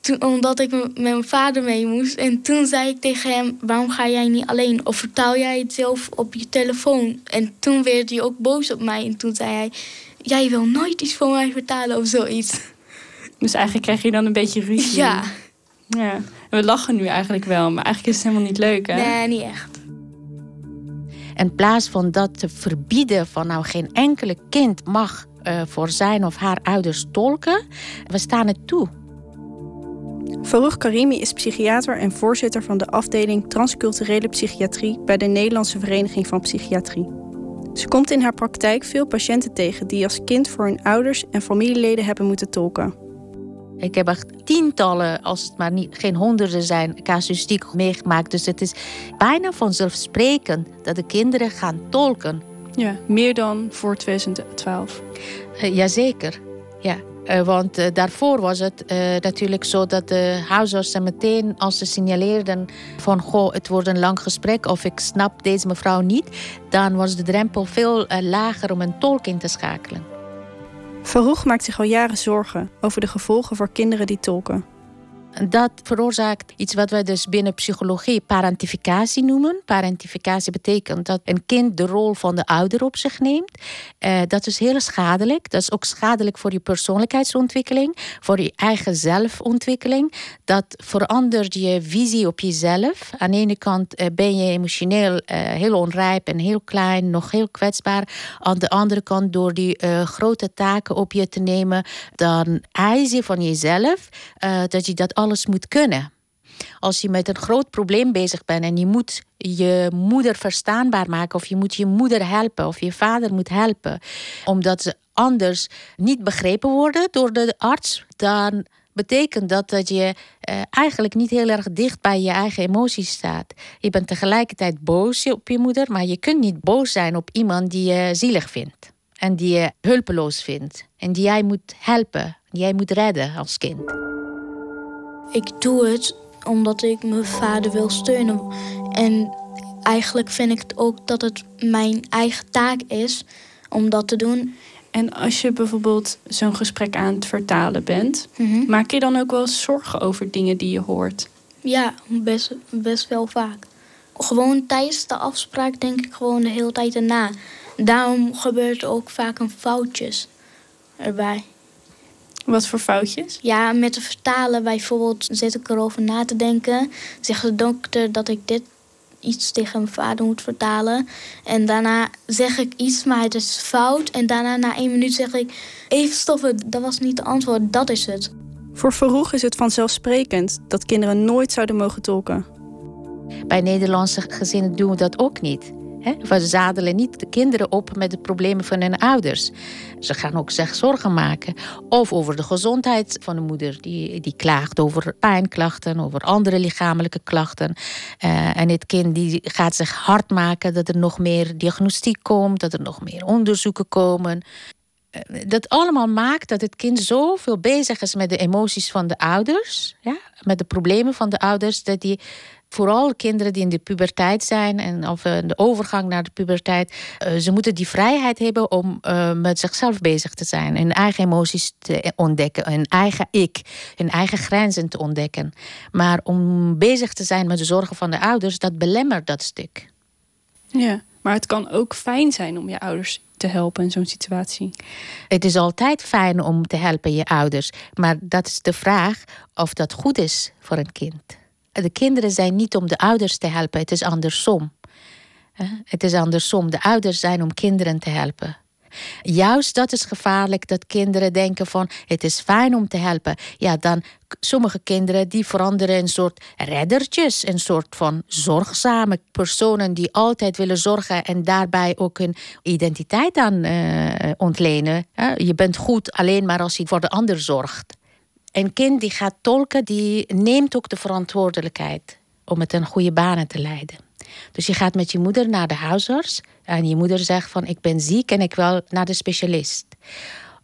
toen, 0.00 0.22
omdat 0.22 0.60
ik 0.60 0.70
met 0.70 0.98
mijn 0.98 1.24
vader 1.24 1.62
mee 1.62 1.86
moest. 1.86 2.14
En 2.14 2.42
toen 2.42 2.66
zei 2.66 2.88
ik 2.88 3.00
tegen 3.00 3.30
hem, 3.30 3.58
waarom 3.60 3.90
ga 3.90 4.08
jij 4.08 4.28
niet 4.28 4.46
alleen? 4.46 4.86
Of 4.86 4.96
vertaal 4.96 5.36
jij 5.36 5.58
het 5.58 5.72
zelf 5.72 6.08
op 6.14 6.34
je 6.34 6.48
telefoon? 6.48 7.20
En 7.24 7.54
toen 7.58 7.82
werd 7.82 8.10
hij 8.10 8.22
ook 8.22 8.38
boos 8.38 8.72
op 8.72 8.82
mij 8.82 9.04
en 9.04 9.16
toen 9.16 9.34
zei 9.34 9.50
hij, 9.50 9.70
jij 10.22 10.48
wil 10.50 10.64
nooit 10.64 11.00
iets 11.00 11.14
voor 11.14 11.30
mij 11.30 11.52
vertalen 11.52 11.96
of 11.96 12.06
zoiets. 12.06 12.60
Dus 13.38 13.54
eigenlijk 13.54 13.84
krijg 13.84 14.02
je 14.02 14.10
dan 14.10 14.26
een 14.26 14.32
beetje 14.32 14.60
ruzie. 14.60 14.96
Ja. 14.96 15.22
Ja. 15.88 16.20
we 16.50 16.64
lachen 16.64 16.96
nu 16.96 17.06
eigenlijk 17.06 17.44
wel, 17.44 17.70
maar 17.70 17.84
eigenlijk 17.84 18.16
is 18.16 18.22
het 18.22 18.32
helemaal 18.32 18.48
niet 18.48 18.58
leuk, 18.58 18.86
hè? 18.86 18.94
Nee, 18.94 19.28
niet 19.28 19.42
echt. 19.42 19.81
In 21.34 21.54
plaats 21.54 21.88
van 21.88 22.10
dat 22.10 22.38
te 22.38 22.48
verbieden 22.48 23.26
van 23.26 23.46
nou 23.46 23.64
geen 23.64 23.88
enkele 23.92 24.36
kind 24.48 24.84
mag 24.86 25.26
uh, 25.42 25.62
voor 25.66 25.88
zijn 25.88 26.26
of 26.26 26.36
haar 26.36 26.58
ouders 26.62 27.04
tolken, 27.12 27.62
we 28.06 28.18
staan 28.18 28.46
het 28.46 28.66
toe. 28.66 28.88
Farouk 30.42 30.78
Karimi 30.78 31.20
is 31.20 31.32
psychiater 31.32 31.98
en 31.98 32.12
voorzitter 32.12 32.62
van 32.62 32.78
de 32.78 32.86
afdeling 32.86 33.50
transculturele 33.50 34.28
psychiatrie 34.28 35.00
bij 35.04 35.16
de 35.16 35.26
Nederlandse 35.26 35.78
Vereniging 35.78 36.26
van 36.26 36.40
Psychiatrie. 36.40 37.10
Ze 37.74 37.88
komt 37.88 38.10
in 38.10 38.20
haar 38.20 38.34
praktijk 38.34 38.84
veel 38.84 39.06
patiënten 39.06 39.52
tegen 39.52 39.86
die 39.86 40.04
als 40.04 40.20
kind 40.24 40.48
voor 40.48 40.64
hun 40.64 40.82
ouders 40.82 41.24
en 41.30 41.42
familieleden 41.42 42.04
hebben 42.04 42.26
moeten 42.26 42.50
tolken. 42.50 43.01
Ik 43.76 43.94
heb 43.94 44.08
echt 44.08 44.46
tientallen, 44.46 45.22
als 45.22 45.42
het 45.42 45.56
maar 45.56 45.72
niet, 45.72 45.98
geen 45.98 46.14
honderden 46.14 46.62
zijn, 46.62 47.02
casuïstiek 47.02 47.74
meegemaakt. 47.74 48.30
Dus 48.30 48.46
het 48.46 48.60
is 48.60 48.74
bijna 49.18 49.52
vanzelfsprekend 49.52 50.68
dat 50.82 50.96
de 50.96 51.06
kinderen 51.06 51.50
gaan 51.50 51.80
tolken. 51.88 52.42
Ja, 52.74 52.96
meer 53.06 53.34
dan 53.34 53.66
voor 53.70 53.96
2012. 53.96 55.02
Uh, 55.54 55.74
jazeker, 55.74 56.40
ja. 56.80 56.96
Uh, 57.24 57.40
want 57.40 57.78
uh, 57.78 57.86
daarvoor 57.92 58.40
was 58.40 58.58
het 58.58 58.84
natuurlijk 59.20 59.64
zo 59.64 59.86
dat 59.86 60.08
de 60.08 60.44
huisartsen 60.48 61.02
meteen 61.02 61.54
als 61.58 61.78
ze 61.78 61.84
signaleerden 61.86 62.66
van 62.96 63.20
goh, 63.20 63.52
het 63.52 63.68
wordt 63.68 63.88
een 63.88 63.98
lang 63.98 64.20
gesprek 64.20 64.66
of 64.66 64.84
ik 64.84 65.00
snap 65.00 65.42
deze 65.42 65.66
mevrouw 65.66 66.00
niet, 66.00 66.28
dan 66.68 66.96
was 66.96 67.16
de 67.16 67.22
drempel 67.22 67.64
veel 67.64 68.06
lager 68.20 68.72
om 68.72 68.80
een 68.80 68.98
tolk 68.98 69.26
in 69.26 69.38
te 69.38 69.48
schakelen. 69.48 70.11
Farouk 71.02 71.44
maakt 71.44 71.64
zich 71.64 71.78
al 71.78 71.84
jaren 71.84 72.18
zorgen 72.18 72.70
over 72.80 73.00
de 73.00 73.06
gevolgen 73.06 73.56
voor 73.56 73.68
kinderen 73.72 74.06
die 74.06 74.20
tolken. 74.20 74.71
Dat 75.48 75.70
veroorzaakt 75.82 76.52
iets 76.56 76.74
wat 76.74 76.90
wij 76.90 77.02
dus 77.02 77.26
binnen 77.26 77.54
psychologie 77.54 78.20
parentificatie 78.20 79.24
noemen. 79.24 79.62
Parentificatie 79.64 80.52
betekent 80.52 81.06
dat 81.06 81.20
een 81.24 81.46
kind 81.46 81.76
de 81.76 81.86
rol 81.86 82.14
van 82.14 82.34
de 82.34 82.44
ouder 82.44 82.84
op 82.84 82.96
zich 82.96 83.20
neemt. 83.20 83.50
Uh, 84.00 84.20
dat 84.26 84.46
is 84.46 84.58
heel 84.58 84.80
schadelijk. 84.80 85.50
Dat 85.50 85.60
is 85.60 85.72
ook 85.72 85.84
schadelijk 85.84 86.38
voor 86.38 86.52
je 86.52 86.60
persoonlijkheidsontwikkeling, 86.60 87.96
voor 88.20 88.40
je 88.40 88.52
eigen 88.56 88.96
zelfontwikkeling. 88.96 90.12
Dat 90.44 90.64
verandert 90.68 91.54
je 91.54 91.82
visie 91.82 92.26
op 92.26 92.40
jezelf. 92.40 93.10
Aan 93.18 93.30
de 93.30 93.36
ene 93.36 93.56
kant 93.56 94.00
uh, 94.00 94.06
ben 94.12 94.36
je 94.36 94.52
emotioneel 94.52 95.12
uh, 95.12 95.20
heel 95.26 95.78
onrijp 95.78 96.28
en 96.28 96.38
heel 96.38 96.60
klein, 96.60 97.10
nog 97.10 97.30
heel 97.30 97.48
kwetsbaar. 97.48 98.08
Aan 98.38 98.58
de 98.58 98.68
andere 98.68 99.02
kant, 99.02 99.32
door 99.32 99.54
die 99.54 99.86
grote 100.04 100.54
taken 100.54 100.96
op 100.96 101.12
je 101.12 101.28
te 101.28 101.40
nemen, 101.40 101.84
dan 102.14 102.62
eis 102.72 103.10
je 103.10 103.22
van 103.22 103.42
jezelf 103.42 104.08
dat 104.68 104.86
je 104.86 104.94
dat 104.94 105.14
alles 105.22 105.46
moet 105.46 105.68
kunnen. 105.68 106.12
Als 106.78 107.00
je 107.00 107.08
met 107.08 107.28
een 107.28 107.36
groot 107.36 107.70
probleem 107.70 108.12
bezig 108.12 108.44
bent 108.44 108.64
en 108.64 108.76
je 108.76 108.86
moet 108.86 109.22
je 109.36 109.90
moeder 109.94 110.34
verstaanbaar 110.34 111.08
maken, 111.08 111.38
of 111.38 111.46
je 111.46 111.56
moet 111.56 111.74
je 111.74 111.86
moeder 111.86 112.28
helpen, 112.28 112.66
of 112.66 112.80
je 112.80 112.92
vader 112.92 113.34
moet 113.34 113.48
helpen, 113.48 113.98
omdat 114.44 114.82
ze 114.82 114.94
anders 115.12 115.66
niet 115.96 116.24
begrepen 116.24 116.70
worden 116.70 117.08
door 117.10 117.32
de 117.32 117.54
arts, 117.58 118.04
dan 118.16 118.66
betekent 118.92 119.48
dat 119.48 119.70
dat 119.70 119.88
je 119.88 120.14
eh, 120.40 120.62
eigenlijk 120.70 121.14
niet 121.14 121.30
heel 121.30 121.48
erg 121.48 121.66
dicht 121.72 122.00
bij 122.00 122.20
je 122.20 122.30
eigen 122.30 122.62
emoties 122.62 123.10
staat. 123.10 123.54
Je 123.78 123.90
bent 123.90 124.06
tegelijkertijd 124.06 124.80
boos 124.80 125.30
op 125.30 125.48
je 125.48 125.58
moeder, 125.58 125.86
maar 125.92 126.04
je 126.04 126.16
kunt 126.16 126.40
niet 126.40 126.60
boos 126.60 126.92
zijn 126.92 127.16
op 127.16 127.28
iemand 127.32 127.70
die 127.70 127.92
je 127.92 128.14
zielig 128.14 128.50
vindt 128.50 128.92
en 129.18 129.36
die 129.36 129.54
je 129.54 129.72
hulpeloos 129.80 130.42
vindt 130.42 130.84
en 130.96 131.12
die 131.12 131.24
jij 131.24 131.42
moet 131.42 131.74
helpen, 131.78 132.36
die 132.50 132.62
jij 132.62 132.72
moet 132.72 132.90
redden 132.90 133.36
als 133.36 133.58
kind. 133.58 134.11
Ik 135.32 135.50
doe 135.58 135.86
het 135.86 136.14
omdat 136.46 136.82
ik 136.82 137.02
mijn 137.02 137.24
vader 137.24 137.72
wil 137.72 137.90
steunen. 137.90 138.40
En 138.92 139.34
eigenlijk 139.82 140.28
vind 140.28 140.52
ik 140.52 140.58
het 140.58 140.76
ook 140.76 141.06
dat 141.06 141.20
het 141.20 141.44
mijn 141.60 142.04
eigen 142.08 142.50
taak 142.50 142.80
is 142.86 143.24
om 143.68 143.90
dat 143.90 144.08
te 144.08 144.16
doen. 144.16 144.56
En 144.90 145.12
als 145.12 145.40
je 145.40 145.52
bijvoorbeeld 145.52 146.18
zo'n 146.26 146.56
gesprek 146.56 146.96
aan 146.96 147.14
het 147.14 147.26
vertalen 147.26 147.84
bent, 147.84 148.28
maak 148.66 148.90
je 148.90 149.00
dan 149.00 149.16
ook 149.16 149.30
wel 149.30 149.46
zorgen 149.46 150.00
over 150.00 150.30
dingen 150.30 150.56
die 150.56 150.70
je 150.70 150.80
hoort? 150.80 151.28
Ja, 151.60 151.94
best, 152.06 152.54
best 152.70 153.08
wel 153.08 153.26
vaak. 153.26 153.66
Gewoon 154.16 154.66
tijdens 154.66 155.06
de 155.06 155.16
afspraak 155.16 155.80
denk 155.80 156.06
ik 156.06 156.12
gewoon 156.12 156.42
de 156.42 156.48
hele 156.48 156.72
tijd 156.72 156.94
erna. 156.94 157.30
Daarom 157.76 158.34
gebeurt 158.34 158.82
er 158.82 158.88
ook 158.88 159.10
vaak 159.10 159.38
een 159.38 159.50
foutjes 159.50 160.28
erbij. 160.96 161.44
Wat 162.46 162.66
voor 162.66 162.78
foutjes? 162.78 163.38
Ja, 163.42 163.72
met 163.72 163.94
de 163.94 164.00
vertalen 164.00 164.62
bijvoorbeeld 164.62 165.26
zit 165.30 165.54
ik 165.54 165.68
erover 165.68 166.02
na 166.02 166.24
te 166.24 166.36
denken. 166.36 166.92
Zegt 167.20 167.42
de 167.42 167.54
dokter 167.54 168.12
dat 168.12 168.28
ik 168.28 168.48
dit 168.48 168.62
iets 169.20 169.50
tegen 169.50 169.80
mijn 169.80 169.92
vader 169.92 170.24
moet 170.24 170.42
vertalen. 170.42 171.08
En 171.44 171.66
daarna 171.66 172.08
zeg 172.26 172.58
ik 172.58 172.72
iets, 172.76 173.04
maar 173.04 173.22
het 173.22 173.34
is 173.34 173.56
fout. 173.56 174.10
En 174.10 174.26
daarna 174.26 174.56
na 174.56 174.76
één 174.76 174.90
minuut 174.90 175.12
zeg 175.12 175.34
ik... 175.34 175.52
Even 175.88 176.16
stoppen, 176.16 176.56
dat 176.66 176.82
was 176.82 176.98
niet 176.98 177.16
de 177.16 177.24
antwoord, 177.24 177.72
dat 177.72 177.90
is 177.90 178.06
het. 178.06 178.32
Voor 178.72 178.92
Verroeg 178.92 179.32
is 179.32 179.42
het 179.42 179.54
vanzelfsprekend 179.54 180.58
dat 180.68 180.84
kinderen 180.84 181.24
nooit 181.24 181.52
zouden 181.52 181.76
mogen 181.76 182.02
tolken. 182.02 182.46
Bij 183.46 183.60
Nederlandse 183.60 184.20
gezinnen 184.28 184.76
doen 184.76 184.90
we 184.90 184.96
dat 184.96 185.18
ook 185.18 185.40
niet. 185.40 185.72
We 186.02 186.40
zadelen 186.40 186.96
niet 186.96 187.20
de 187.20 187.28
kinderen 187.28 187.72
op 187.72 187.96
met 187.96 188.10
de 188.10 188.18
problemen 188.18 188.64
van 188.64 188.80
hun 188.80 188.98
ouders. 188.98 189.50
Ze 189.98 190.14
gaan 190.14 190.36
ook 190.36 190.50
zich 190.50 190.74
zorgen 190.74 191.14
maken. 191.14 191.54
Of 191.88 192.12
over 192.12 192.36
de 192.36 192.42
gezondheid 192.42 193.18
van 193.22 193.34
de 193.34 193.40
moeder. 193.40 193.80
Die, 193.80 194.20
die 194.20 194.36
klaagt 194.36 194.80
over 194.80 195.14
pijnklachten, 195.14 196.00
over 196.00 196.20
andere 196.20 196.58
lichamelijke 196.58 197.20
klachten. 197.24 197.74
Uh, 198.24 198.56
en 198.56 198.68
het 198.68 198.86
kind 198.86 199.14
die 199.14 199.40
gaat 199.42 199.74
zich 199.74 199.92
hard 199.92 200.30
maken 200.30 200.74
dat 200.74 200.88
er 200.88 200.96
nog 200.96 201.18
meer 201.18 201.58
diagnostiek 201.58 202.18
komt, 202.22 202.60
dat 202.60 202.72
er 202.72 202.82
nog 202.82 203.02
meer 203.02 203.24
onderzoeken 203.24 203.88
komen. 203.88 204.42
Uh, 205.30 205.40
dat 205.46 205.68
allemaal 205.68 206.06
maakt 206.06 206.48
dat 206.48 206.60
het 206.60 206.76
kind 206.76 206.98
zoveel 206.98 207.58
bezig 207.58 208.00
is 208.00 208.14
met 208.14 208.28
de 208.28 208.36
emoties 208.36 208.90
van 208.90 209.06
de 209.06 209.18
ouders, 209.18 209.96
ja, 210.00 210.16
met 210.40 210.58
de 210.58 210.64
problemen 210.64 211.14
van 211.14 211.28
de 211.28 211.38
ouders, 211.38 211.82
dat 211.82 212.02
hij 212.02 212.18
vooral 212.72 213.14
kinderen 213.14 213.52
die 213.52 213.62
in 213.62 213.68
de 213.68 213.78
puberteit 213.78 214.44
zijn 214.44 214.78
en 214.78 215.08
of 215.08 215.24
eh, 215.24 215.38
de 215.44 215.58
overgang 215.58 216.08
naar 216.08 216.22
de 216.22 216.30
puberteit, 216.30 216.92
uh, 217.26 217.38
ze 217.38 217.52
moeten 217.52 217.74
die 217.74 217.88
vrijheid 217.88 218.38
hebben 218.38 218.70
om 218.70 218.98
uh, 219.02 219.32
met 219.32 219.58
zichzelf 219.58 220.00
bezig 220.00 220.34
te 220.34 220.44
zijn, 220.44 220.76
hun 220.76 220.92
eigen 220.92 221.24
emoties 221.24 221.72
te 221.78 222.12
ontdekken, 222.16 222.72
hun 222.72 222.84
eigen 222.84 223.28
ik, 223.30 223.60
hun 223.96 224.10
eigen 224.10 224.38
grenzen 224.38 224.88
te 224.88 224.98
ontdekken. 224.98 225.52
Maar 225.90 226.20
om 226.22 226.78
bezig 226.78 227.12
te 227.12 227.24
zijn 227.24 227.46
met 227.46 227.58
de 227.58 227.64
zorgen 227.64 227.96
van 227.96 228.10
de 228.10 228.20
ouders, 228.20 228.58
dat 228.58 228.78
belemmert 228.78 229.26
dat 229.26 229.42
stuk. 229.42 229.90
Ja, 230.66 231.02
maar 231.20 231.34
het 231.34 231.46
kan 231.46 231.70
ook 231.70 231.94
fijn 231.94 232.32
zijn 232.32 232.58
om 232.58 232.68
je 232.68 232.80
ouders 232.80 233.22
te 233.36 233.46
helpen 233.46 233.84
in 233.84 233.90
zo'n 233.90 234.06
situatie. 234.06 234.70
Het 235.28 235.44
is 235.44 235.56
altijd 235.56 236.02
fijn 236.02 236.40
om 236.40 236.66
te 236.66 236.76
helpen 236.76 237.14
je 237.14 237.24
ouders, 237.24 237.70
maar 237.94 238.16
dat 238.20 238.46
is 238.46 238.60
de 238.60 238.72
vraag 238.72 239.24
of 239.54 239.74
dat 239.74 239.92
goed 239.92 240.18
is 240.18 240.52
voor 240.60 240.76
een 240.76 240.92
kind 240.92 241.40
de 241.72 241.90
kinderen 241.90 242.30
zijn 242.30 242.56
niet 242.56 242.76
om 242.76 242.86
de 242.86 242.98
ouders 242.98 243.38
te 243.38 243.46
helpen, 243.46 243.80
het 243.80 243.90
is 243.90 244.02
andersom. 244.02 244.72
Het 245.84 246.02
is 246.02 246.14
andersom. 246.14 246.70
De 246.70 246.82
ouders 246.82 247.20
zijn 247.20 247.42
om 247.42 247.54
kinderen 247.54 247.98
te 247.98 248.10
helpen. 248.10 248.56
Juist 249.22 249.74
dat 249.74 249.92
is 249.92 250.04
gevaarlijk 250.04 250.66
dat 250.66 250.86
kinderen 250.86 251.32
denken 251.32 251.66
van 251.66 251.88
het 252.06 252.24
is 252.24 252.40
fijn 252.40 252.74
om 252.74 252.88
te 252.88 252.96
helpen. 252.96 253.36
Ja, 253.56 253.76
dan 253.76 254.02
sommige 254.40 254.78
kinderen 254.78 255.28
die 255.28 255.46
veranderen 255.46 255.96
een 255.96 256.08
soort 256.08 256.44
reddertjes, 256.56 257.46
een 257.46 257.58
soort 257.58 257.96
van 257.96 258.22
zorgzame 258.26 259.20
personen 259.30 259.94
die 259.94 260.12
altijd 260.12 260.56
willen 260.56 260.78
zorgen 260.78 261.24
en 261.24 261.42
daarbij 261.42 261.92
ook 261.96 262.18
hun 262.18 262.34
identiteit 262.62 263.36
aan 263.36 263.64
uh, 263.64 264.30
ontlenen. 264.36 265.06
Je 265.36 265.54
bent 265.54 265.76
goed 265.76 266.12
alleen 266.12 266.44
maar 266.44 266.60
als 266.60 266.76
je 266.76 266.86
voor 266.86 267.00
de 267.00 267.08
ander 267.08 267.40
zorgt 267.40 268.00
een 268.52 268.72
kind 268.72 269.00
die 269.00 269.10
gaat 269.10 269.34
tolken, 269.40 269.84
die 269.84 270.34
neemt 270.34 270.76
ook 270.76 270.88
de 270.88 270.96
verantwoordelijkheid 270.96 272.18
om 272.44 272.60
het 272.60 272.72
een 272.72 272.86
goede 272.86 273.12
banen 273.12 273.46
te 273.46 273.58
leiden. 273.58 273.96
Dus 274.52 274.66
je 274.66 274.74
gaat 274.74 274.94
met 274.94 275.12
je 275.12 275.18
moeder 275.18 275.48
naar 275.48 275.66
de 275.66 275.74
huisarts 275.74 276.40
en 276.64 276.88
je 276.88 276.96
moeder 276.96 277.18
zegt 277.18 277.50
van 277.50 277.64
ik 277.64 277.80
ben 277.80 278.00
ziek 278.00 278.30
en 278.30 278.40
ik 278.40 278.54
wil 278.54 278.80
naar 278.88 279.04
de 279.04 279.14
specialist. 279.14 279.86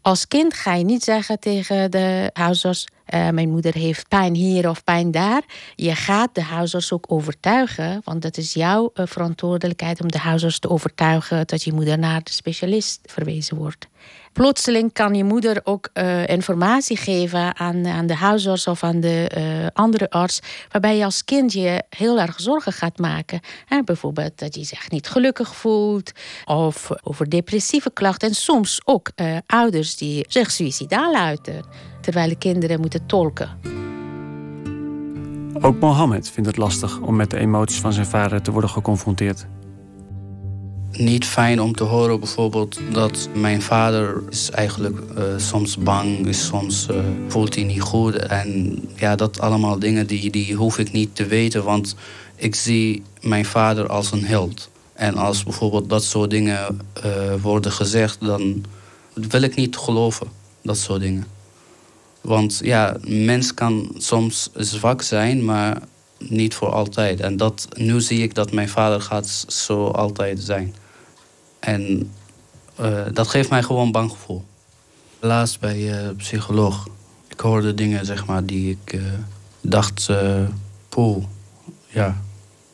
Als 0.02 0.28
kind 0.28 0.54
ga 0.54 0.74
je 0.74 0.84
niet 0.84 1.04
zeggen 1.04 1.38
tegen 1.38 1.90
de 1.90 2.30
huisarts: 2.32 2.86
uh, 3.14 3.28
Mijn 3.28 3.50
moeder 3.50 3.74
heeft 3.74 4.08
pijn 4.08 4.34
hier 4.34 4.68
of 4.68 4.84
pijn 4.84 5.10
daar. 5.10 5.42
Je 5.74 5.94
gaat 5.94 6.34
de 6.34 6.42
huisarts 6.42 6.92
ook 6.92 7.04
overtuigen, 7.08 8.00
want 8.04 8.22
dat 8.22 8.36
is 8.36 8.52
jouw 8.52 8.90
uh, 8.94 9.06
verantwoordelijkheid 9.06 10.00
om 10.00 10.10
de 10.10 10.18
huisarts 10.18 10.58
te 10.58 10.70
overtuigen 10.70 11.46
dat 11.46 11.62
je 11.62 11.72
moeder 11.72 11.98
naar 11.98 12.22
de 12.22 12.32
specialist 12.32 13.00
verwezen 13.04 13.56
wordt 13.56 13.88
plotseling 14.32 14.92
kan 14.92 15.14
je 15.14 15.24
moeder 15.24 15.60
ook 15.64 15.88
uh, 15.94 16.26
informatie 16.26 16.96
geven 16.96 17.58
aan, 17.58 17.86
aan 17.86 18.06
de 18.06 18.14
huisarts 18.14 18.66
of 18.66 18.82
aan 18.82 19.00
de 19.00 19.30
uh, 19.36 19.66
andere 19.72 20.10
arts, 20.10 20.40
waarbij 20.72 20.96
je 20.96 21.04
als 21.04 21.24
kind 21.24 21.52
je 21.52 21.82
heel 21.90 22.20
erg 22.20 22.40
zorgen 22.40 22.72
gaat 22.72 22.98
maken. 22.98 23.40
Hè, 23.66 23.82
bijvoorbeeld 23.82 24.38
dat 24.38 24.54
je 24.54 24.64
zich 24.64 24.90
niet 24.90 25.08
gelukkig 25.08 25.56
voelt, 25.56 26.12
of 26.44 26.88
over 27.02 27.28
depressieve 27.28 27.90
klachten. 27.92 28.28
En 28.28 28.34
soms 28.34 28.80
ook 28.84 29.10
uh, 29.16 29.36
ouders 29.46 29.96
die 29.96 30.24
zich 30.28 30.50
suicidaal 30.50 31.14
uiten, 31.14 31.64
terwijl 32.00 32.28
de 32.28 32.38
kinderen 32.38 32.80
moeten 32.80 33.06
tolken. 33.06 33.58
Ook 35.60 35.80
Mohammed 35.80 36.30
vindt 36.30 36.48
het 36.48 36.58
lastig 36.58 37.00
om 37.00 37.16
met 37.16 37.30
de 37.30 37.38
emoties 37.38 37.80
van 37.80 37.92
zijn 37.92 38.06
vader 38.06 38.42
te 38.42 38.50
worden 38.50 38.70
geconfronteerd 38.70 39.46
niet 40.92 41.24
fijn 41.24 41.60
om 41.60 41.74
te 41.74 41.84
horen 41.84 42.20
bijvoorbeeld 42.20 42.78
dat 42.92 43.28
mijn 43.34 43.62
vader 43.62 44.22
is 44.30 44.50
eigenlijk 44.50 44.98
uh, 45.18 45.24
soms 45.36 45.76
bang 45.78 46.26
is, 46.26 46.46
soms 46.46 46.86
uh, 46.90 46.96
voelt 47.28 47.54
hij 47.54 47.64
niet 47.64 47.80
goed. 47.80 48.16
En 48.16 48.78
ja, 48.96 49.16
dat 49.16 49.40
allemaal 49.40 49.78
dingen 49.78 50.06
die, 50.06 50.30
die 50.30 50.54
hoef 50.54 50.78
ik 50.78 50.92
niet 50.92 51.16
te 51.16 51.26
weten, 51.26 51.64
want 51.64 51.94
ik 52.36 52.54
zie 52.54 53.02
mijn 53.20 53.44
vader 53.44 53.88
als 53.88 54.12
een 54.12 54.24
held. 54.24 54.70
En 54.92 55.16
als 55.16 55.42
bijvoorbeeld 55.42 55.88
dat 55.88 56.04
soort 56.04 56.30
dingen 56.30 56.80
uh, 57.04 57.12
worden 57.42 57.72
gezegd, 57.72 58.20
dan 58.20 58.64
wil 59.12 59.42
ik 59.42 59.54
niet 59.54 59.76
geloven, 59.76 60.26
dat 60.62 60.76
soort 60.76 61.00
dingen. 61.00 61.26
Want 62.20 62.60
ja, 62.62 62.96
een 63.00 63.24
mens 63.24 63.54
kan 63.54 63.90
soms 63.96 64.50
zwak 64.54 65.02
zijn, 65.02 65.44
maar 65.44 65.82
niet 66.18 66.54
voor 66.54 66.72
altijd. 66.72 67.20
En 67.20 67.36
dat, 67.36 67.68
nu 67.76 68.00
zie 68.00 68.22
ik 68.22 68.34
dat 68.34 68.52
mijn 68.52 68.68
vader 68.68 69.00
gaat 69.00 69.44
zo 69.48 69.86
altijd 69.86 70.40
zijn. 70.42 70.74
En 71.58 72.12
uh, 72.80 73.00
dat 73.12 73.28
geeft 73.28 73.50
mij 73.50 73.62
gewoon 73.62 73.92
bang 73.92 74.10
gevoel. 74.10 74.44
Laatst 75.20 75.60
bij 75.60 75.78
uh, 75.78 76.08
psycholoog. 76.16 76.88
Ik 77.28 77.40
hoorde 77.40 77.74
dingen 77.74 78.06
zeg 78.06 78.26
maar, 78.26 78.44
die 78.44 78.78
ik 78.82 78.92
uh, 78.92 79.02
dacht, 79.60 80.10
poeh, 80.88 81.24
ja, 81.86 82.22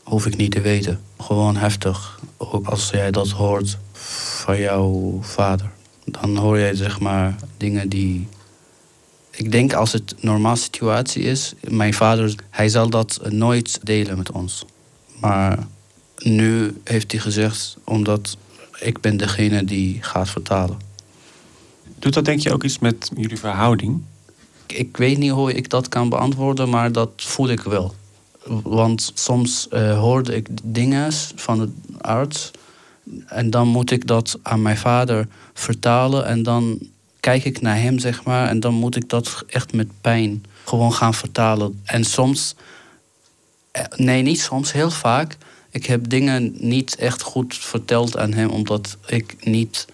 hoef 0.02 0.26
ik 0.26 0.37
niet 0.37 0.50
te 0.50 0.61
weten. 0.61 1.00
Gewoon 1.18 1.57
heftig. 1.57 2.20
Ook 2.37 2.66
als 2.66 2.90
jij 2.90 3.11
dat 3.11 3.30
hoort 3.30 3.78
van 3.92 4.59
jouw 4.59 5.18
vader. 5.20 5.70
Dan 6.04 6.37
hoor 6.37 6.59
jij 6.59 6.74
zeg 6.74 7.00
maar 7.00 7.37
dingen 7.57 7.88
die 7.88 8.28
ik 9.37 9.53
denk 9.53 9.73
als 9.73 9.92
het 9.92 10.11
een 10.11 10.29
normaal 10.29 10.57
situatie 10.57 11.23
is, 11.23 11.55
mijn 11.68 11.94
vader, 11.94 12.35
hij 12.51 12.68
zal 12.68 12.90
dat 12.90 13.20
nooit 13.29 13.81
delen 13.83 14.16
met 14.16 14.31
ons. 14.31 14.64
Maar 15.20 15.66
nu 16.18 16.81
heeft 16.85 17.12
hij 17.12 17.20
gezegd, 17.20 17.77
omdat 17.85 18.37
ik 18.81 19.01
ben 19.01 19.16
degene 19.16 19.64
die 19.64 20.03
gaat 20.03 20.29
vertalen. 20.29 20.79
Doet 21.99 22.14
dat 22.14 22.25
denk 22.25 22.40
je 22.40 22.53
ook 22.53 22.64
iets 22.64 22.79
met 22.79 23.11
jullie 23.16 23.38
verhouding? 23.38 24.03
Ik 24.66 24.97
weet 24.97 25.18
niet 25.18 25.31
hoe 25.31 25.53
ik 25.53 25.70
dat 25.70 25.88
kan 25.88 26.09
beantwoorden, 26.09 26.68
maar 26.68 26.92
dat 26.92 27.11
voel 27.16 27.49
ik 27.49 27.61
wel. 27.61 27.94
Want 28.62 29.12
soms 29.14 29.66
uh, 29.70 29.99
hoorde 29.99 30.37
ik 30.37 30.49
dingen 30.62 31.12
van 31.35 31.59
de 31.59 31.68
arts. 32.01 32.51
En 33.27 33.51
dan 33.51 33.68
moet 33.68 33.90
ik 33.90 34.07
dat 34.07 34.38
aan 34.42 34.62
mijn 34.62 34.77
vader 34.77 35.29
vertalen. 35.53 36.27
En 36.27 36.42
dan 36.42 36.79
kijk 37.25 37.45
ik 37.45 37.61
naar 37.61 37.81
hem, 37.81 37.99
zeg 37.99 38.25
maar. 38.25 38.49
En 38.49 38.61
dan 38.61 38.75
moet 38.75 38.97
ik 38.97 39.09
dat 39.09 39.45
echt 39.47 39.73
met 39.73 39.89
pijn 40.01 40.45
gewoon 40.65 40.93
gaan 40.93 41.15
vertalen. 41.15 41.81
En 41.85 42.05
soms, 42.05 42.55
eh, 43.71 43.85
nee, 43.97 44.23
niet 44.23 44.41
soms, 44.41 44.73
heel 44.73 44.91
vaak 44.91 45.37
ik 45.75 45.87
heb 45.87 46.09
dingen 46.09 46.55
niet 46.59 46.97
echt 46.97 47.23
goed 47.23 47.57
verteld 47.57 48.17
aan 48.17 48.33
hem, 48.33 48.51
omdat 48.51 48.97
ik 49.07 49.37
niet 49.41 49.87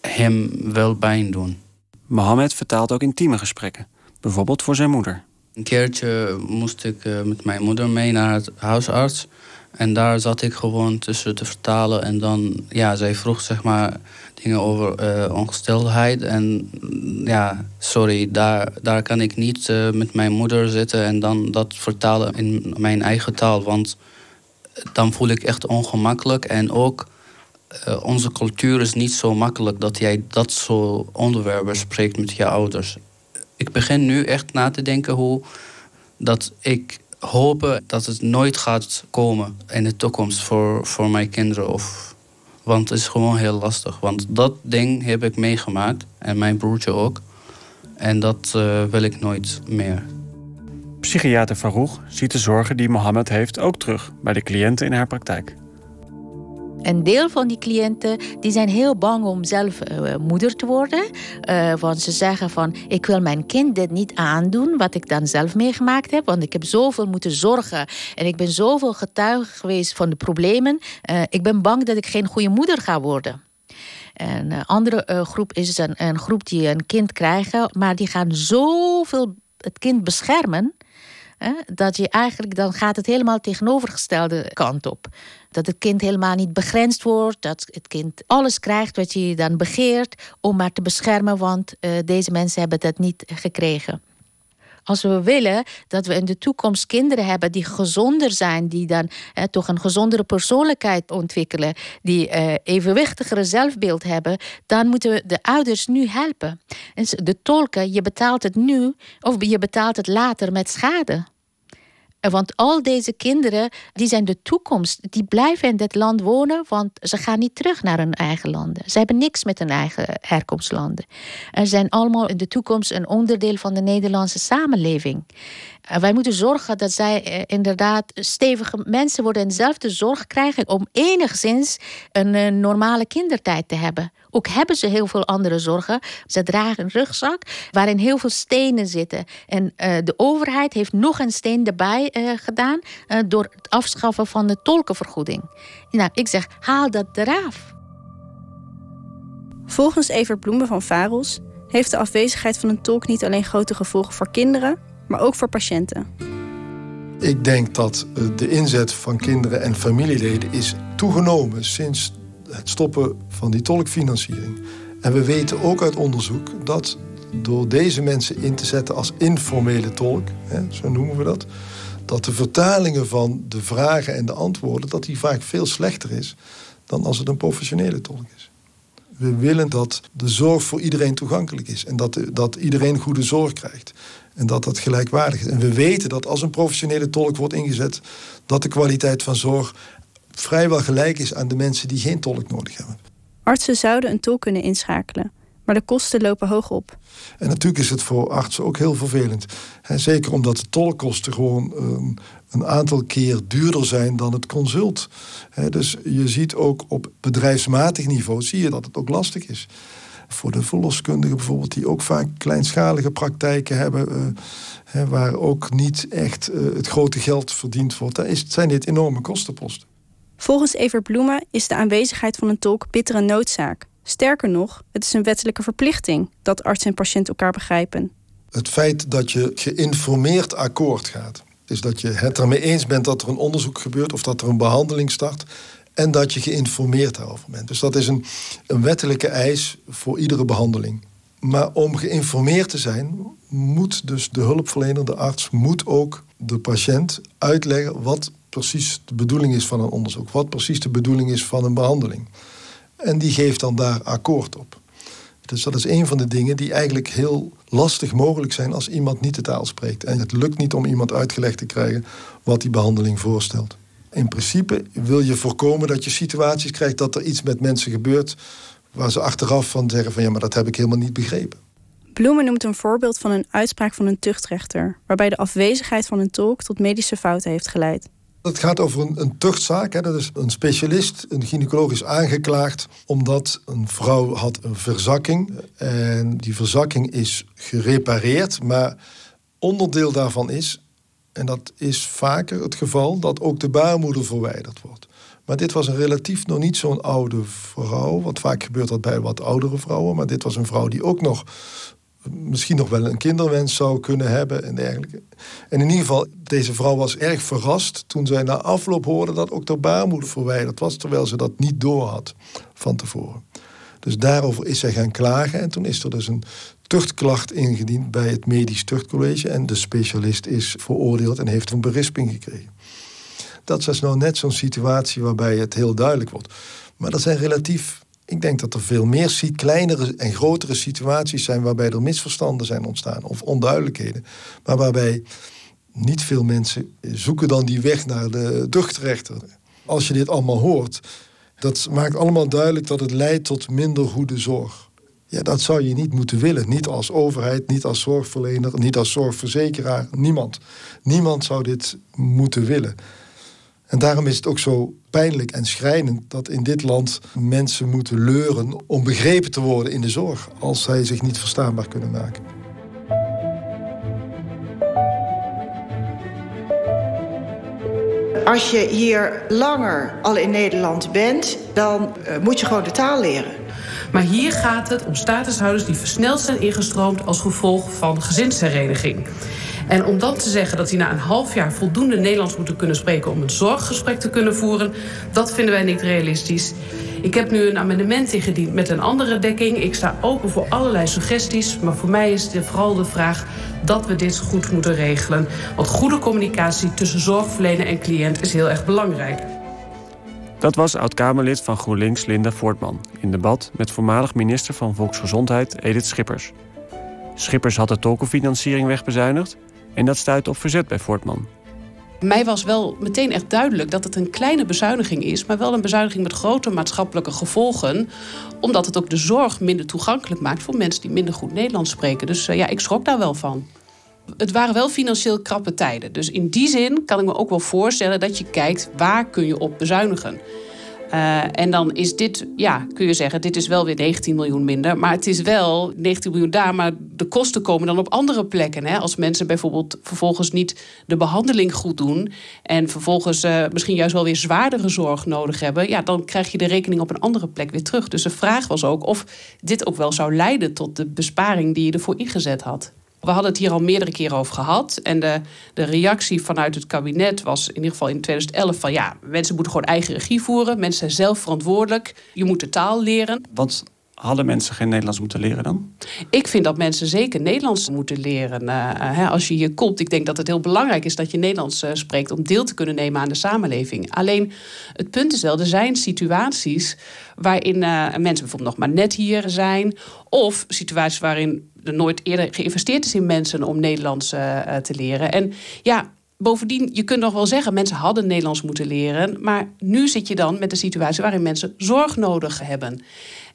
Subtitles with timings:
[0.00, 1.58] hem wil pijn doen.
[2.06, 3.86] Mohammed vertaalt ook intieme gesprekken,
[4.20, 5.22] bijvoorbeeld voor zijn moeder.
[5.54, 9.26] Een keertje moest ik uh, met mijn moeder mee naar het huisarts.
[9.70, 12.02] En daar zat ik gewoon tussen te vertalen.
[12.02, 13.96] En dan, ja, zij vroeg zeg maar
[14.42, 16.22] dingen over uh, ongesteldheid.
[16.22, 16.70] En
[17.24, 21.74] ja, sorry, daar, daar kan ik niet uh, met mijn moeder zitten en dan dat
[21.76, 23.62] vertalen in mijn eigen taal.
[23.62, 23.96] Want
[24.92, 26.44] dan voel ik echt ongemakkelijk.
[26.44, 27.06] En ook
[27.88, 32.46] uh, onze cultuur is niet zo makkelijk dat jij dat soort onderwerpen spreekt met je
[32.46, 32.96] ouders.
[33.56, 35.42] Ik begin nu echt na te denken hoe
[36.16, 41.68] dat ik hoop dat het nooit gaat komen in de toekomst voor, voor mijn kinderen.
[41.68, 42.14] Of,
[42.66, 44.00] want het is gewoon heel lastig.
[44.00, 47.20] Want dat ding heb ik meegemaakt en mijn broertje ook.
[47.96, 50.02] En dat uh, wil ik nooit meer.
[51.00, 55.06] Psychiater Farouk ziet de zorgen die Mohammed heeft ook terug bij de cliënten in haar
[55.06, 55.54] praktijk.
[56.82, 61.04] Een deel van die cliënten die zijn heel bang om zelf uh, moeder te worden.
[61.50, 65.26] Uh, want ze zeggen van ik wil mijn kind dit niet aandoen wat ik dan
[65.26, 66.26] zelf meegemaakt heb.
[66.26, 70.78] Want ik heb zoveel moeten zorgen en ik ben zoveel getuige geweest van de problemen.
[71.10, 73.42] Uh, ik ben bang dat ik geen goede moeder ga worden.
[74.14, 79.34] Een andere groep is een, een groep die een kind krijgen, maar die gaan zoveel
[79.56, 80.74] het kind beschermen
[81.74, 85.06] dat je eigenlijk, dan gaat het helemaal tegenovergestelde kant op.
[85.50, 89.56] Dat het kind helemaal niet begrensd wordt, dat het kind alles krijgt wat je dan
[89.56, 94.02] begeert om maar te beschermen, want uh, deze mensen hebben dat niet gekregen.
[94.86, 99.10] Als we willen dat we in de toekomst kinderen hebben die gezonder zijn, die dan
[99.50, 105.86] toch een gezondere persoonlijkheid ontwikkelen, die uh, evenwichtigere zelfbeeld hebben, dan moeten we de ouders
[105.86, 106.60] nu helpen.
[106.94, 111.24] En de tolken, je betaalt het nu of je betaalt het later met schade.
[112.30, 115.12] Want al deze kinderen, die zijn de toekomst.
[115.12, 118.82] Die blijven in dit land wonen, want ze gaan niet terug naar hun eigen landen.
[118.90, 121.06] Ze hebben niks met hun eigen herkomstlanden.
[121.52, 125.24] Ze zijn allemaal in de toekomst een onderdeel van de Nederlandse samenleving.
[126.00, 130.86] Wij moeten zorgen dat zij eh, inderdaad stevige mensen worden en dezelfde zorg krijgen om
[130.92, 131.76] enigszins
[132.12, 134.12] een eh, normale kindertijd te hebben.
[134.30, 136.00] Ook hebben ze heel veel andere zorgen.
[136.26, 139.24] Ze dragen een rugzak waarin heel veel stenen zitten.
[139.46, 142.78] En de overheid heeft nog een steen erbij gedaan
[143.26, 145.42] door het afschaffen van de tolkenvergoeding.
[145.90, 147.74] Nou, ik zeg, haal dat eraf.
[149.66, 154.12] Volgens Evert Bloemen van Varels heeft de afwezigheid van een tolk niet alleen grote gevolgen
[154.12, 156.06] voor kinderen, maar ook voor patiënten.
[157.20, 162.12] Ik denk dat de inzet van kinderen en familieleden is toegenomen sinds
[162.50, 164.60] het stoppen van die tolkfinanciering.
[165.00, 166.98] En we weten ook uit onderzoek dat
[167.42, 171.46] door deze mensen in te zetten als informele tolk, hè, zo noemen we dat,
[172.04, 176.36] dat de vertalingen van de vragen en de antwoorden, dat die vaak veel slechter is
[176.84, 178.50] dan als het een professionele tolk is.
[179.16, 183.52] We willen dat de zorg voor iedereen toegankelijk is en dat, dat iedereen goede zorg
[183.52, 183.92] krijgt.
[184.36, 185.46] En dat dat gelijkwaardig is.
[185.46, 188.00] En we weten dat als een professionele tolk wordt ingezet,
[188.46, 189.74] dat de kwaliteit van zorg
[190.30, 192.98] vrijwel gelijk is aan de mensen die geen tolk nodig hebben.
[193.42, 195.32] Artsen zouden een tolk kunnen inschakelen,
[195.64, 196.98] maar de kosten lopen hoog op.
[197.38, 199.44] En natuurlijk is het voor artsen ook heel vervelend.
[199.96, 202.14] zeker omdat de tolkkosten gewoon um,
[202.50, 205.08] een aantal keer duurder zijn dan het consult.
[205.68, 209.68] dus je ziet ook op bedrijfsmatig niveau zie je dat het ook lastig is.
[210.28, 214.36] Voor de verloskundigen bijvoorbeeld, die ook vaak kleinschalige praktijken hebben,
[214.96, 218.86] uh, waar ook niet echt uh, het grote geld verdiend wordt, daar is, zijn dit
[218.86, 219.88] enorme kostenposten.
[220.36, 223.86] Volgens Evert Bloemen is de aanwezigheid van een tolk bittere noodzaak.
[224.02, 228.10] Sterker nog, het is een wettelijke verplichting dat arts en patiënt elkaar begrijpen.
[228.50, 233.22] Het feit dat je geïnformeerd akkoord gaat, is dat je het ermee eens bent dat
[233.22, 235.44] er een onderzoek gebeurt of dat er een behandeling start
[235.96, 237.68] en dat je geïnformeerd daarover bent.
[237.68, 238.24] Dus dat is een,
[238.66, 241.04] een wettelijke eis voor iedere behandeling.
[241.40, 247.20] Maar om geïnformeerd te zijn, moet dus de hulpverlener, de arts, moet ook de patiënt
[247.38, 251.64] uitleggen wat precies de bedoeling is van een onderzoek, wat precies de bedoeling is van
[251.64, 252.28] een behandeling.
[252.96, 254.80] En die geeft dan daar akkoord op.
[255.40, 259.20] Dus dat is een van de dingen die eigenlijk heel lastig mogelijk zijn als iemand
[259.20, 260.04] niet de taal spreekt.
[260.04, 262.04] En het lukt niet om iemand uitgelegd te krijgen
[262.42, 263.76] wat die behandeling voorstelt.
[264.16, 268.36] In principe wil je voorkomen dat je situaties krijgt dat er iets met mensen gebeurt
[268.92, 271.58] waar ze achteraf van zeggen van ja, maar dat heb ik helemaal niet begrepen.
[272.12, 276.30] Bloemen noemt een voorbeeld van een uitspraak van een tuchtrechter, waarbij de afwezigheid van een
[276.30, 278.08] tolk tot medische fouten heeft geleid.
[278.42, 279.92] Het gaat over een, een tuchtzaak.
[279.92, 280.00] Hè.
[280.00, 285.60] Dat is een specialist, een gynaecoloog, is aangeklaagd omdat een vrouw had een verzakking.
[285.76, 288.96] En die verzakking is gerepareerd, maar
[289.58, 290.85] onderdeel daarvan is,
[291.36, 295.06] en dat is vaker het geval, dat ook de baarmoeder verwijderd wordt.
[295.44, 299.20] Maar dit was een relatief nog niet zo'n oude vrouw, want vaak gebeurt dat bij
[299.20, 300.16] wat oudere vrouwen.
[300.16, 301.44] Maar dit was een vrouw die ook nog
[302.30, 305.22] misschien nog wel een kinderwens zou kunnen hebben en dergelijke.
[305.68, 309.50] En in ieder geval, deze vrouw was erg verrast toen zij na afloop hoorde dat
[309.50, 312.34] ook de baarmoeder verwijderd was, terwijl ze dat niet doorhad
[312.74, 313.42] van tevoren.
[314.00, 316.42] Dus daarover is zij gaan klagen en toen is er dus een
[316.86, 322.30] tuchtklacht ingediend bij het Medisch Tuchtcollege en de specialist is veroordeeld en heeft een berisping
[322.30, 322.70] gekregen.
[323.64, 326.54] Dat was nou net zo'n situatie waarbij het heel duidelijk wordt.
[326.96, 331.62] Maar dat zijn relatief ik denk dat er veel meer kleinere en grotere situaties zijn
[331.62, 334.24] waarbij er misverstanden zijn ontstaan of onduidelijkheden.
[334.64, 335.22] Maar waarbij
[335.92, 339.36] niet veel mensen zoeken dan die weg naar de tuchtrechter.
[339.84, 341.00] Als je dit allemaal hoort,
[341.58, 344.85] dat maakt allemaal duidelijk dat het leidt tot minder goede zorg.
[345.36, 346.68] Ja, dat zou je niet moeten willen.
[346.68, 350.08] Niet als overheid, niet als zorgverlener, niet als zorgverzekeraar.
[350.10, 350.58] Niemand.
[351.02, 352.94] Niemand zou dit moeten willen.
[353.86, 358.24] En daarom is het ook zo pijnlijk en schrijnend dat in dit land mensen moeten
[358.24, 362.55] leuren om begrepen te worden in de zorg als zij zich niet verstaanbaar kunnen maken.
[368.46, 373.20] Als je hier langer al in Nederland bent, dan uh, moet je gewoon de taal
[373.20, 373.52] leren.
[374.12, 379.26] Maar hier gaat het om statushouders die versneld zijn ingestroomd als gevolg van gezinshereniging.
[379.88, 382.96] En om dan te zeggen dat die na een half jaar voldoende Nederlands moeten kunnen
[382.96, 384.92] spreken om een zorggesprek te kunnen voeren,
[385.32, 386.72] dat vinden wij niet realistisch.
[387.20, 389.82] Ik heb nu een amendement ingediend met een andere dekking.
[389.82, 391.78] Ik sta open voor allerlei suggesties.
[391.78, 393.46] Maar voor mij is het vooral de vraag
[393.84, 395.48] dat we dit goed moeten regelen.
[395.76, 399.40] Want goede communicatie tussen zorgverlener en cliënt is heel erg belangrijk.
[400.58, 403.00] Dat was oud-Kamerlid van GroenLinks Linda Voortman...
[403.20, 406.52] in debat met voormalig minister van Volksgezondheid Edith Schippers.
[407.34, 409.56] Schippers had de tolkenfinanciering wegbezuinigd...
[409.96, 411.46] En dat stuitte op verzet bij Voortman.
[412.20, 415.80] Mij was wel meteen echt duidelijk dat het een kleine bezuiniging is, maar wel een
[415.80, 418.08] bezuiniging met grote maatschappelijke gevolgen,
[418.60, 422.26] omdat het ook de zorg minder toegankelijk maakt voor mensen die minder goed Nederlands spreken.
[422.26, 423.66] Dus uh, ja, ik schrok daar wel van.
[424.36, 426.12] Het waren wel financieel krappe tijden.
[426.12, 429.46] Dus in die zin kan ik me ook wel voorstellen dat je kijkt waar kun
[429.46, 430.40] je op bezuinigen.
[431.12, 434.64] Uh, en dan is dit, ja, kun je zeggen, dit is wel weer 19 miljoen
[434.64, 434.98] minder.
[434.98, 438.86] Maar het is wel 19 miljoen daar, maar de kosten komen dan op andere plekken.
[438.86, 438.98] Hè?
[438.98, 442.32] Als mensen bijvoorbeeld vervolgens niet de behandeling goed doen...
[442.62, 445.88] en vervolgens uh, misschien juist wel weer zwaardere zorg nodig hebben...
[445.88, 448.08] ja, dan krijg je de rekening op een andere plek weer terug.
[448.08, 449.24] Dus de vraag was ook of
[449.60, 452.92] dit ook wel zou leiden tot de besparing die je ervoor ingezet had.
[453.26, 455.00] We hadden het hier al meerdere keren over gehad.
[455.02, 455.40] En de,
[455.74, 459.72] de reactie vanuit het kabinet was in ieder geval in 2011 van ja, mensen moeten
[459.72, 460.78] gewoon eigen regie voeren.
[460.78, 462.14] Mensen zijn zelf verantwoordelijk.
[462.34, 463.42] Je moet de taal leren.
[463.54, 463.84] Want
[464.14, 465.92] hadden mensen geen Nederlands moeten leren dan?
[466.30, 468.62] Ik vind dat mensen zeker Nederlands moeten leren.
[468.62, 471.82] Uh, als je hier komt, ik denk dat het heel belangrijk is dat je Nederlands
[471.82, 474.10] uh, spreekt om deel te kunnen nemen aan de samenleving.
[474.10, 474.52] Alleen
[474.92, 476.96] het punt is wel, er zijn situaties
[477.34, 479.96] waarin uh, mensen bijvoorbeeld nog maar net hier zijn,
[480.28, 484.28] of situaties waarin er nooit eerder geïnvesteerd is in mensen om Nederlands
[484.82, 485.32] te leren.
[485.32, 489.36] En ja, Bovendien, je kunt nog wel zeggen, mensen hadden Nederlands moeten leren.
[489.40, 493.02] Maar nu zit je dan met een situatie waarin mensen zorg nodig hebben.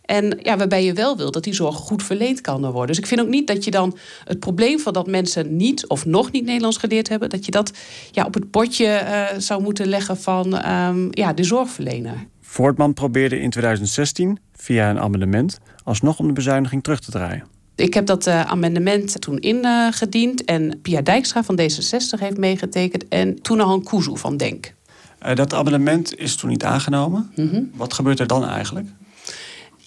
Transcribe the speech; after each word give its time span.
En 0.02 0.40
ja, 0.44 0.58
waarbij 0.58 0.84
je 0.84 0.94
wel 0.94 1.18
wil 1.18 1.32
dat 1.32 1.44
die 1.44 1.54
zorg 1.54 1.76
goed 1.76 2.04
verleend 2.04 2.42
kan 2.42 2.62
worden. 2.62 2.88
Dus 2.88 2.98
ik 2.98 3.06
vind 3.06 3.22
ook 3.22 3.28
niet 3.28 3.48
dat 3.48 3.64
je 3.64 3.72
dan 3.72 3.98
het 4.24 4.40
probleem 4.40 4.80
van 4.80 4.94
dat 4.94 5.08
mensen 5.08 5.56
niet 5.56 5.88
of 5.88 6.06
nog 6.06 6.32
niet 6.32 6.46
Nederlands 6.46 6.78
geleerd 6.78 7.10
hebben, 7.10 7.30
dat 7.30 7.46
je 7.46 7.52
dat 7.52 7.72
ja, 8.12 8.26
op 8.26 8.34
het 8.34 8.52
bordje 8.52 8.86
uh, 8.86 9.40
zou 9.40 9.62
moeten 9.62 9.88
leggen 9.88 10.18
van 10.18 10.70
um, 10.70 11.08
ja, 11.12 11.34
de 11.34 11.44
zorgverlener. 11.44 12.28
Voortman 12.42 12.94
probeerde 12.94 13.40
in 13.40 13.50
2016 13.50 14.40
via 14.54 14.90
een 14.90 15.00
amendement 15.00 15.60
alsnog 15.84 16.20
om 16.20 16.28
de 16.28 16.34
bezuiniging 16.34 16.84
terug 16.84 17.00
te 17.00 17.12
draaien. 17.12 17.51
Ik 17.76 17.94
heb 17.94 18.06
dat 18.06 18.28
uh, 18.28 18.42
amendement 18.42 19.22
toen 19.22 19.40
ingediend 19.40 20.46
en 20.46 20.80
Pia 20.82 21.02
Dijkstra 21.02 21.44
van 21.44 21.60
D66 21.62 22.20
heeft 22.20 22.38
meegetekend 22.38 23.08
en 23.08 23.42
Toenahan 23.42 23.84
Kuzu 23.84 24.18
van 24.18 24.38
DENK. 24.38 24.74
Uh, 25.26 25.36
dat 25.36 25.54
amendement 25.54 26.18
is 26.18 26.36
toen 26.36 26.50
niet 26.50 26.64
aangenomen. 26.64 27.32
Mm 27.36 27.50
-hmm. 27.50 27.72
Wat 27.74 27.94
gebeurt 27.94 28.20
er 28.20 28.28
dan 28.28 28.48
eigenlijk? 28.48 28.88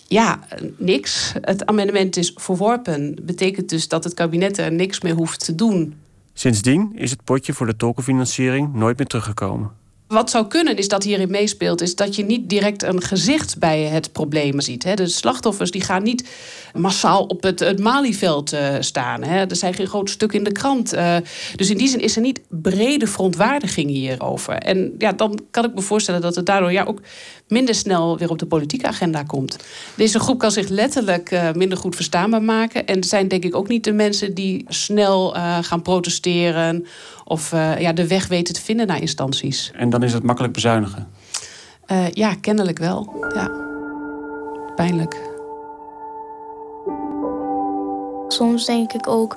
Ja, 0.09 0.39
niks. 0.77 1.33
Het 1.41 1.67
amendement 1.67 2.17
is 2.17 2.33
verworpen. 2.35 3.19
Betekent 3.23 3.69
dus 3.69 3.89
dat 3.89 4.05
het 4.05 4.15
kabinet 4.15 4.59
er 4.59 4.73
niks 4.73 5.01
meer 5.01 5.15
hoeft 5.15 5.45
te 5.45 5.55
doen. 5.55 5.95
Sindsdien 6.33 6.93
is 6.95 7.11
het 7.11 7.25
potje 7.25 7.53
voor 7.53 7.67
de 7.67 7.77
tolkenfinanciering 7.77 8.75
nooit 8.75 8.99
meer 8.99 9.07
teruggekomen. 9.07 9.71
Wat 10.15 10.31
zou 10.31 10.47
kunnen 10.47 10.77
is 10.77 10.89
dat 10.89 11.03
hierin 11.03 11.31
meespeelt, 11.31 11.81
is 11.81 11.95
dat 11.95 12.17
je 12.17 12.25
niet 12.25 12.49
direct 12.49 12.83
een 12.83 13.03
gezicht 13.03 13.59
bij 13.59 13.81
het 13.81 14.13
probleem 14.13 14.61
ziet. 14.61 14.97
De 14.97 15.07
slachtoffers 15.07 15.71
die 15.71 15.81
gaan 15.83 16.03
niet 16.03 16.29
massaal 16.75 17.25
op 17.25 17.43
het, 17.43 17.61
het 17.61 17.79
Malieveld 17.79 18.53
uh, 18.53 18.61
staan. 18.81 19.23
Er 19.23 19.57
zijn 19.57 19.75
geen 19.75 19.87
groot 19.87 20.11
stuk 20.11 20.33
in 20.33 20.45
de 20.45 20.53
krant. 20.53 20.95
Uh, 20.95 21.17
dus 21.57 21.71
in 21.71 21.77
die 21.77 21.89
zin 21.89 22.01
is 22.01 22.17
er 22.17 22.23
niet 22.23 22.41
brede 22.49 23.07
verontwaardiging 23.07 23.91
hierover. 23.91 24.55
En 24.55 24.95
ja, 24.99 25.13
dan 25.13 25.39
kan 25.51 25.65
ik 25.65 25.75
me 25.75 25.81
voorstellen 25.81 26.21
dat 26.21 26.35
het 26.35 26.47
daardoor 26.47 26.73
ja, 26.73 26.85
ook 26.85 27.01
minder 27.49 27.75
snel 27.75 28.19
weer 28.19 28.31
op 28.31 28.39
de 28.39 28.47
politieke 28.47 28.87
agenda 28.87 29.23
komt. 29.23 29.57
Deze 29.95 30.19
groep 30.19 30.39
kan 30.39 30.51
zich 30.51 30.69
letterlijk 30.69 31.31
uh, 31.31 31.53
minder 31.53 31.79
goed 31.79 31.95
verstaanbaar 31.95 32.43
maken. 32.43 32.87
En 32.87 33.05
zijn 33.05 33.29
denk 33.29 33.45
ik 33.45 33.57
ook 33.57 33.69
niet 33.69 33.85
de 33.85 33.93
mensen 33.93 34.35
die 34.35 34.65
snel 34.69 35.35
gaan 35.61 35.83
protesteren 35.83 36.87
of 37.25 37.51
ja, 37.79 37.93
de 37.93 38.07
weg 38.07 38.27
weten 38.27 38.55
te 38.55 38.61
vinden 38.61 38.87
naar 38.87 39.01
instanties. 39.01 39.71
En 39.75 39.91
is 40.05 40.13
het 40.13 40.23
makkelijk 40.23 40.53
bezuinigen? 40.53 41.09
Uh, 41.87 42.11
ja, 42.11 42.35
kennelijk 42.41 42.79
wel. 42.79 43.27
Ja. 43.35 43.51
Pijnlijk. 44.75 45.33
Soms 48.29 48.67
denk 48.67 48.93
ik 48.93 49.09
ook 49.09 49.37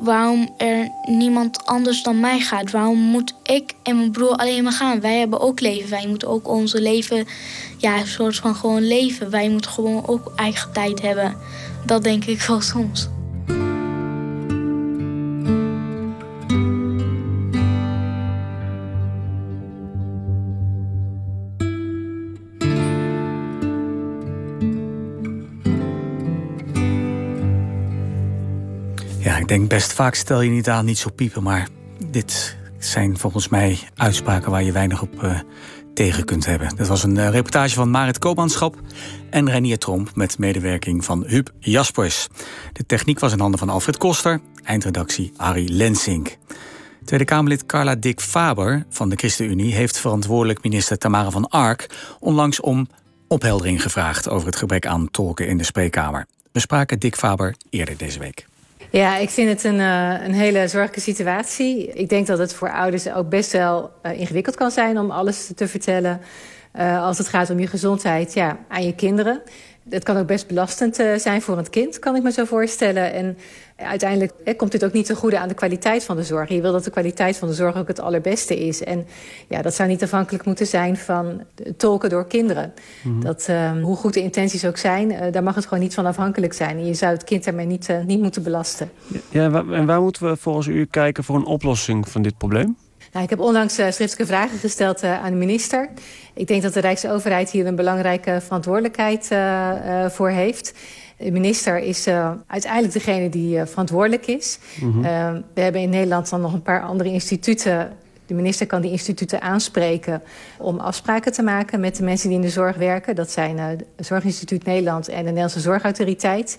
waarom 0.00 0.54
er 0.56 0.88
niemand 1.04 1.66
anders 1.66 2.02
dan 2.02 2.20
mij 2.20 2.40
gaat. 2.40 2.70
Waarom 2.70 2.98
moet 2.98 3.34
ik 3.42 3.74
en 3.82 3.96
mijn 3.96 4.10
broer 4.10 4.36
alleen 4.36 4.62
maar 4.62 4.72
gaan? 4.72 5.00
Wij 5.00 5.18
hebben 5.18 5.40
ook 5.40 5.60
leven. 5.60 5.90
Wij 5.90 6.06
moeten 6.08 6.28
ook 6.28 6.48
onze 6.48 6.80
leven, 6.80 7.26
ja, 7.76 8.00
een 8.00 8.06
soort 8.06 8.36
van 8.36 8.54
gewoon 8.54 8.86
leven. 8.86 9.30
Wij 9.30 9.48
moeten 9.48 9.70
gewoon 9.70 10.06
ook 10.06 10.32
eigen 10.36 10.72
tijd 10.72 11.02
hebben. 11.02 11.36
Dat 11.86 12.02
denk 12.02 12.24
ik 12.24 12.40
wel 12.40 12.60
soms. 12.60 13.08
Denk 29.52 29.68
best 29.68 29.92
vaak 29.92 30.14
stel 30.14 30.40
je 30.40 30.50
niet 30.50 30.68
aan, 30.68 30.84
niet 30.84 30.98
zo 30.98 31.10
piepen. 31.10 31.42
Maar 31.42 31.68
dit 32.06 32.56
zijn 32.78 33.18
volgens 33.18 33.48
mij 33.48 33.78
uitspraken 33.96 34.50
waar 34.50 34.62
je 34.62 34.72
weinig 34.72 35.02
op 35.02 35.22
uh, 35.22 35.38
tegen 35.94 36.24
kunt 36.24 36.46
hebben. 36.46 36.76
Dat 36.76 36.88
was 36.88 37.02
een 37.02 37.16
uh, 37.16 37.28
reportage 37.28 37.74
van 37.74 37.90
Marit 37.90 38.18
Koopmanschap 38.18 38.76
en 39.30 39.50
Renier 39.50 39.78
Tromp... 39.78 40.10
met 40.14 40.38
medewerking 40.38 41.04
van 41.04 41.24
Huub 41.26 41.50
Jaspers. 41.58 42.28
De 42.72 42.86
techniek 42.86 43.18
was 43.18 43.32
in 43.32 43.40
handen 43.40 43.58
van 43.58 43.68
Alfred 43.68 43.96
Koster. 43.96 44.40
Eindredactie 44.62 45.32
Harry 45.36 45.68
Lensink. 45.70 46.36
Tweede 47.04 47.24
Kamerlid 47.24 47.66
Carla 47.66 47.94
Dick 47.94 48.20
Faber 48.20 48.86
van 48.90 49.08
de 49.08 49.16
ChristenUnie... 49.16 49.74
heeft 49.74 49.98
verantwoordelijk 49.98 50.62
minister 50.62 50.98
Tamara 50.98 51.30
van 51.30 51.48
Ark... 51.48 51.88
onlangs 52.20 52.60
om 52.60 52.88
opheldering 53.28 53.82
gevraagd 53.82 54.28
over 54.28 54.46
het 54.46 54.56
gebrek 54.56 54.86
aan 54.86 55.10
tolken 55.10 55.48
in 55.48 55.58
de 55.58 55.64
spreekkamer. 55.64 56.26
We 56.52 56.60
spraken 56.60 56.98
Dick 56.98 57.16
Faber 57.16 57.54
eerder 57.70 57.96
deze 57.96 58.18
week. 58.18 58.50
Ja, 58.90 59.16
ik 59.16 59.30
vind 59.30 59.48
het 59.48 59.64
een, 59.64 59.78
uh, 59.78 60.24
een 60.24 60.34
hele 60.34 60.68
zorgelijke 60.68 61.00
situatie. 61.00 61.86
Ik 61.86 62.08
denk 62.08 62.26
dat 62.26 62.38
het 62.38 62.54
voor 62.54 62.72
ouders 62.72 63.12
ook 63.12 63.28
best 63.28 63.52
wel 63.52 63.90
uh, 64.02 64.20
ingewikkeld 64.20 64.56
kan 64.56 64.70
zijn 64.70 64.98
om 64.98 65.10
alles 65.10 65.50
te 65.54 65.68
vertellen. 65.68 66.20
Uh, 66.78 67.04
als 67.04 67.18
het 67.18 67.28
gaat 67.28 67.50
om 67.50 67.58
je 67.58 67.66
gezondheid 67.66 68.34
ja, 68.34 68.58
aan 68.68 68.84
je 68.84 68.94
kinderen. 68.94 69.42
Het 69.90 70.04
kan 70.04 70.16
ook 70.16 70.26
best 70.26 70.46
belastend 70.46 70.96
zijn 71.16 71.42
voor 71.42 71.58
een 71.58 71.70
kind, 71.70 71.98
kan 71.98 72.16
ik 72.16 72.22
me 72.22 72.32
zo 72.32 72.44
voorstellen. 72.44 73.12
En 73.12 73.38
uiteindelijk 73.76 74.32
komt 74.56 74.72
dit 74.72 74.84
ook 74.84 74.92
niet 74.92 75.06
ten 75.06 75.16
goede 75.16 75.38
aan 75.38 75.48
de 75.48 75.54
kwaliteit 75.54 76.04
van 76.04 76.16
de 76.16 76.22
zorg. 76.22 76.48
Je 76.48 76.60
wil 76.60 76.72
dat 76.72 76.84
de 76.84 76.90
kwaliteit 76.90 77.36
van 77.36 77.48
de 77.48 77.54
zorg 77.54 77.76
ook 77.76 77.88
het 77.88 78.00
allerbeste 78.00 78.66
is. 78.66 78.84
En 78.84 79.06
ja, 79.48 79.62
dat 79.62 79.74
zou 79.74 79.88
niet 79.88 80.02
afhankelijk 80.02 80.44
moeten 80.44 80.66
zijn 80.66 80.96
van 80.96 81.40
tolken 81.76 82.10
door 82.10 82.26
kinderen. 82.26 82.72
Mm 83.02 83.12
-hmm. 83.12 83.24
dat, 83.24 83.46
uh, 83.50 83.82
hoe 83.82 83.96
goed 83.96 84.14
de 84.14 84.22
intenties 84.22 84.64
ook 84.64 84.76
zijn, 84.76 85.10
uh, 85.10 85.18
daar 85.30 85.42
mag 85.42 85.54
het 85.54 85.64
gewoon 85.66 85.82
niet 85.82 85.94
van 85.94 86.06
afhankelijk 86.06 86.52
zijn. 86.52 86.76
En 86.76 86.86
je 86.86 86.94
zou 86.94 87.12
het 87.12 87.24
kind 87.24 87.44
daarmee 87.44 87.66
niet, 87.66 87.88
uh, 87.88 88.04
niet 88.04 88.20
moeten 88.20 88.42
belasten. 88.42 88.90
Ja, 89.28 89.64
en 89.72 89.86
waar 89.86 90.00
moeten 90.00 90.30
we 90.30 90.36
volgens 90.36 90.66
u 90.66 90.86
kijken 90.90 91.24
voor 91.24 91.36
een 91.36 91.46
oplossing 91.46 92.08
van 92.08 92.22
dit 92.22 92.38
probleem? 92.38 92.76
Nou, 93.12 93.24
ik 93.24 93.30
heb 93.30 93.40
onlangs 93.40 93.78
uh, 93.78 93.90
schriftelijke 93.90 94.32
vragen 94.32 94.58
gesteld 94.58 95.04
uh, 95.04 95.24
aan 95.24 95.30
de 95.30 95.36
minister. 95.36 95.88
Ik 96.34 96.46
denk 96.46 96.62
dat 96.62 96.74
de 96.74 96.80
Rijksoverheid 96.80 97.50
hier 97.50 97.66
een 97.66 97.76
belangrijke 97.76 98.40
verantwoordelijkheid 98.40 99.28
uh, 99.32 100.08
voor 100.08 100.30
heeft. 100.30 100.74
De 101.22 101.32
minister 101.32 101.78
is 101.78 102.06
uh, 102.06 102.30
uiteindelijk 102.46 102.92
degene 102.92 103.28
die 103.28 103.56
uh, 103.56 103.66
verantwoordelijk 103.66 104.26
is. 104.26 104.58
Mm 104.80 104.92
-hmm. 104.92 105.04
uh, 105.04 105.32
we 105.54 105.60
hebben 105.60 105.80
in 105.80 105.90
Nederland 105.90 106.30
dan 106.30 106.40
nog 106.40 106.52
een 106.52 106.62
paar 106.62 106.82
andere 106.82 107.08
instituten. 107.08 107.92
De 108.26 108.34
minister 108.34 108.66
kan 108.66 108.80
die 108.80 108.90
instituten 108.90 109.40
aanspreken 109.40 110.22
om 110.58 110.78
afspraken 110.78 111.32
te 111.32 111.42
maken 111.42 111.80
met 111.80 111.96
de 111.96 112.02
mensen 112.02 112.28
die 112.28 112.38
in 112.38 112.44
de 112.44 112.50
zorg 112.50 112.76
werken. 112.76 113.14
Dat 113.14 113.30
zijn 113.30 113.58
het 113.58 113.84
Zorginstituut 113.96 114.64
Nederland 114.64 115.08
en 115.08 115.16
de 115.16 115.22
Nederlandse 115.22 115.60
Zorgautoriteit. 115.60 116.58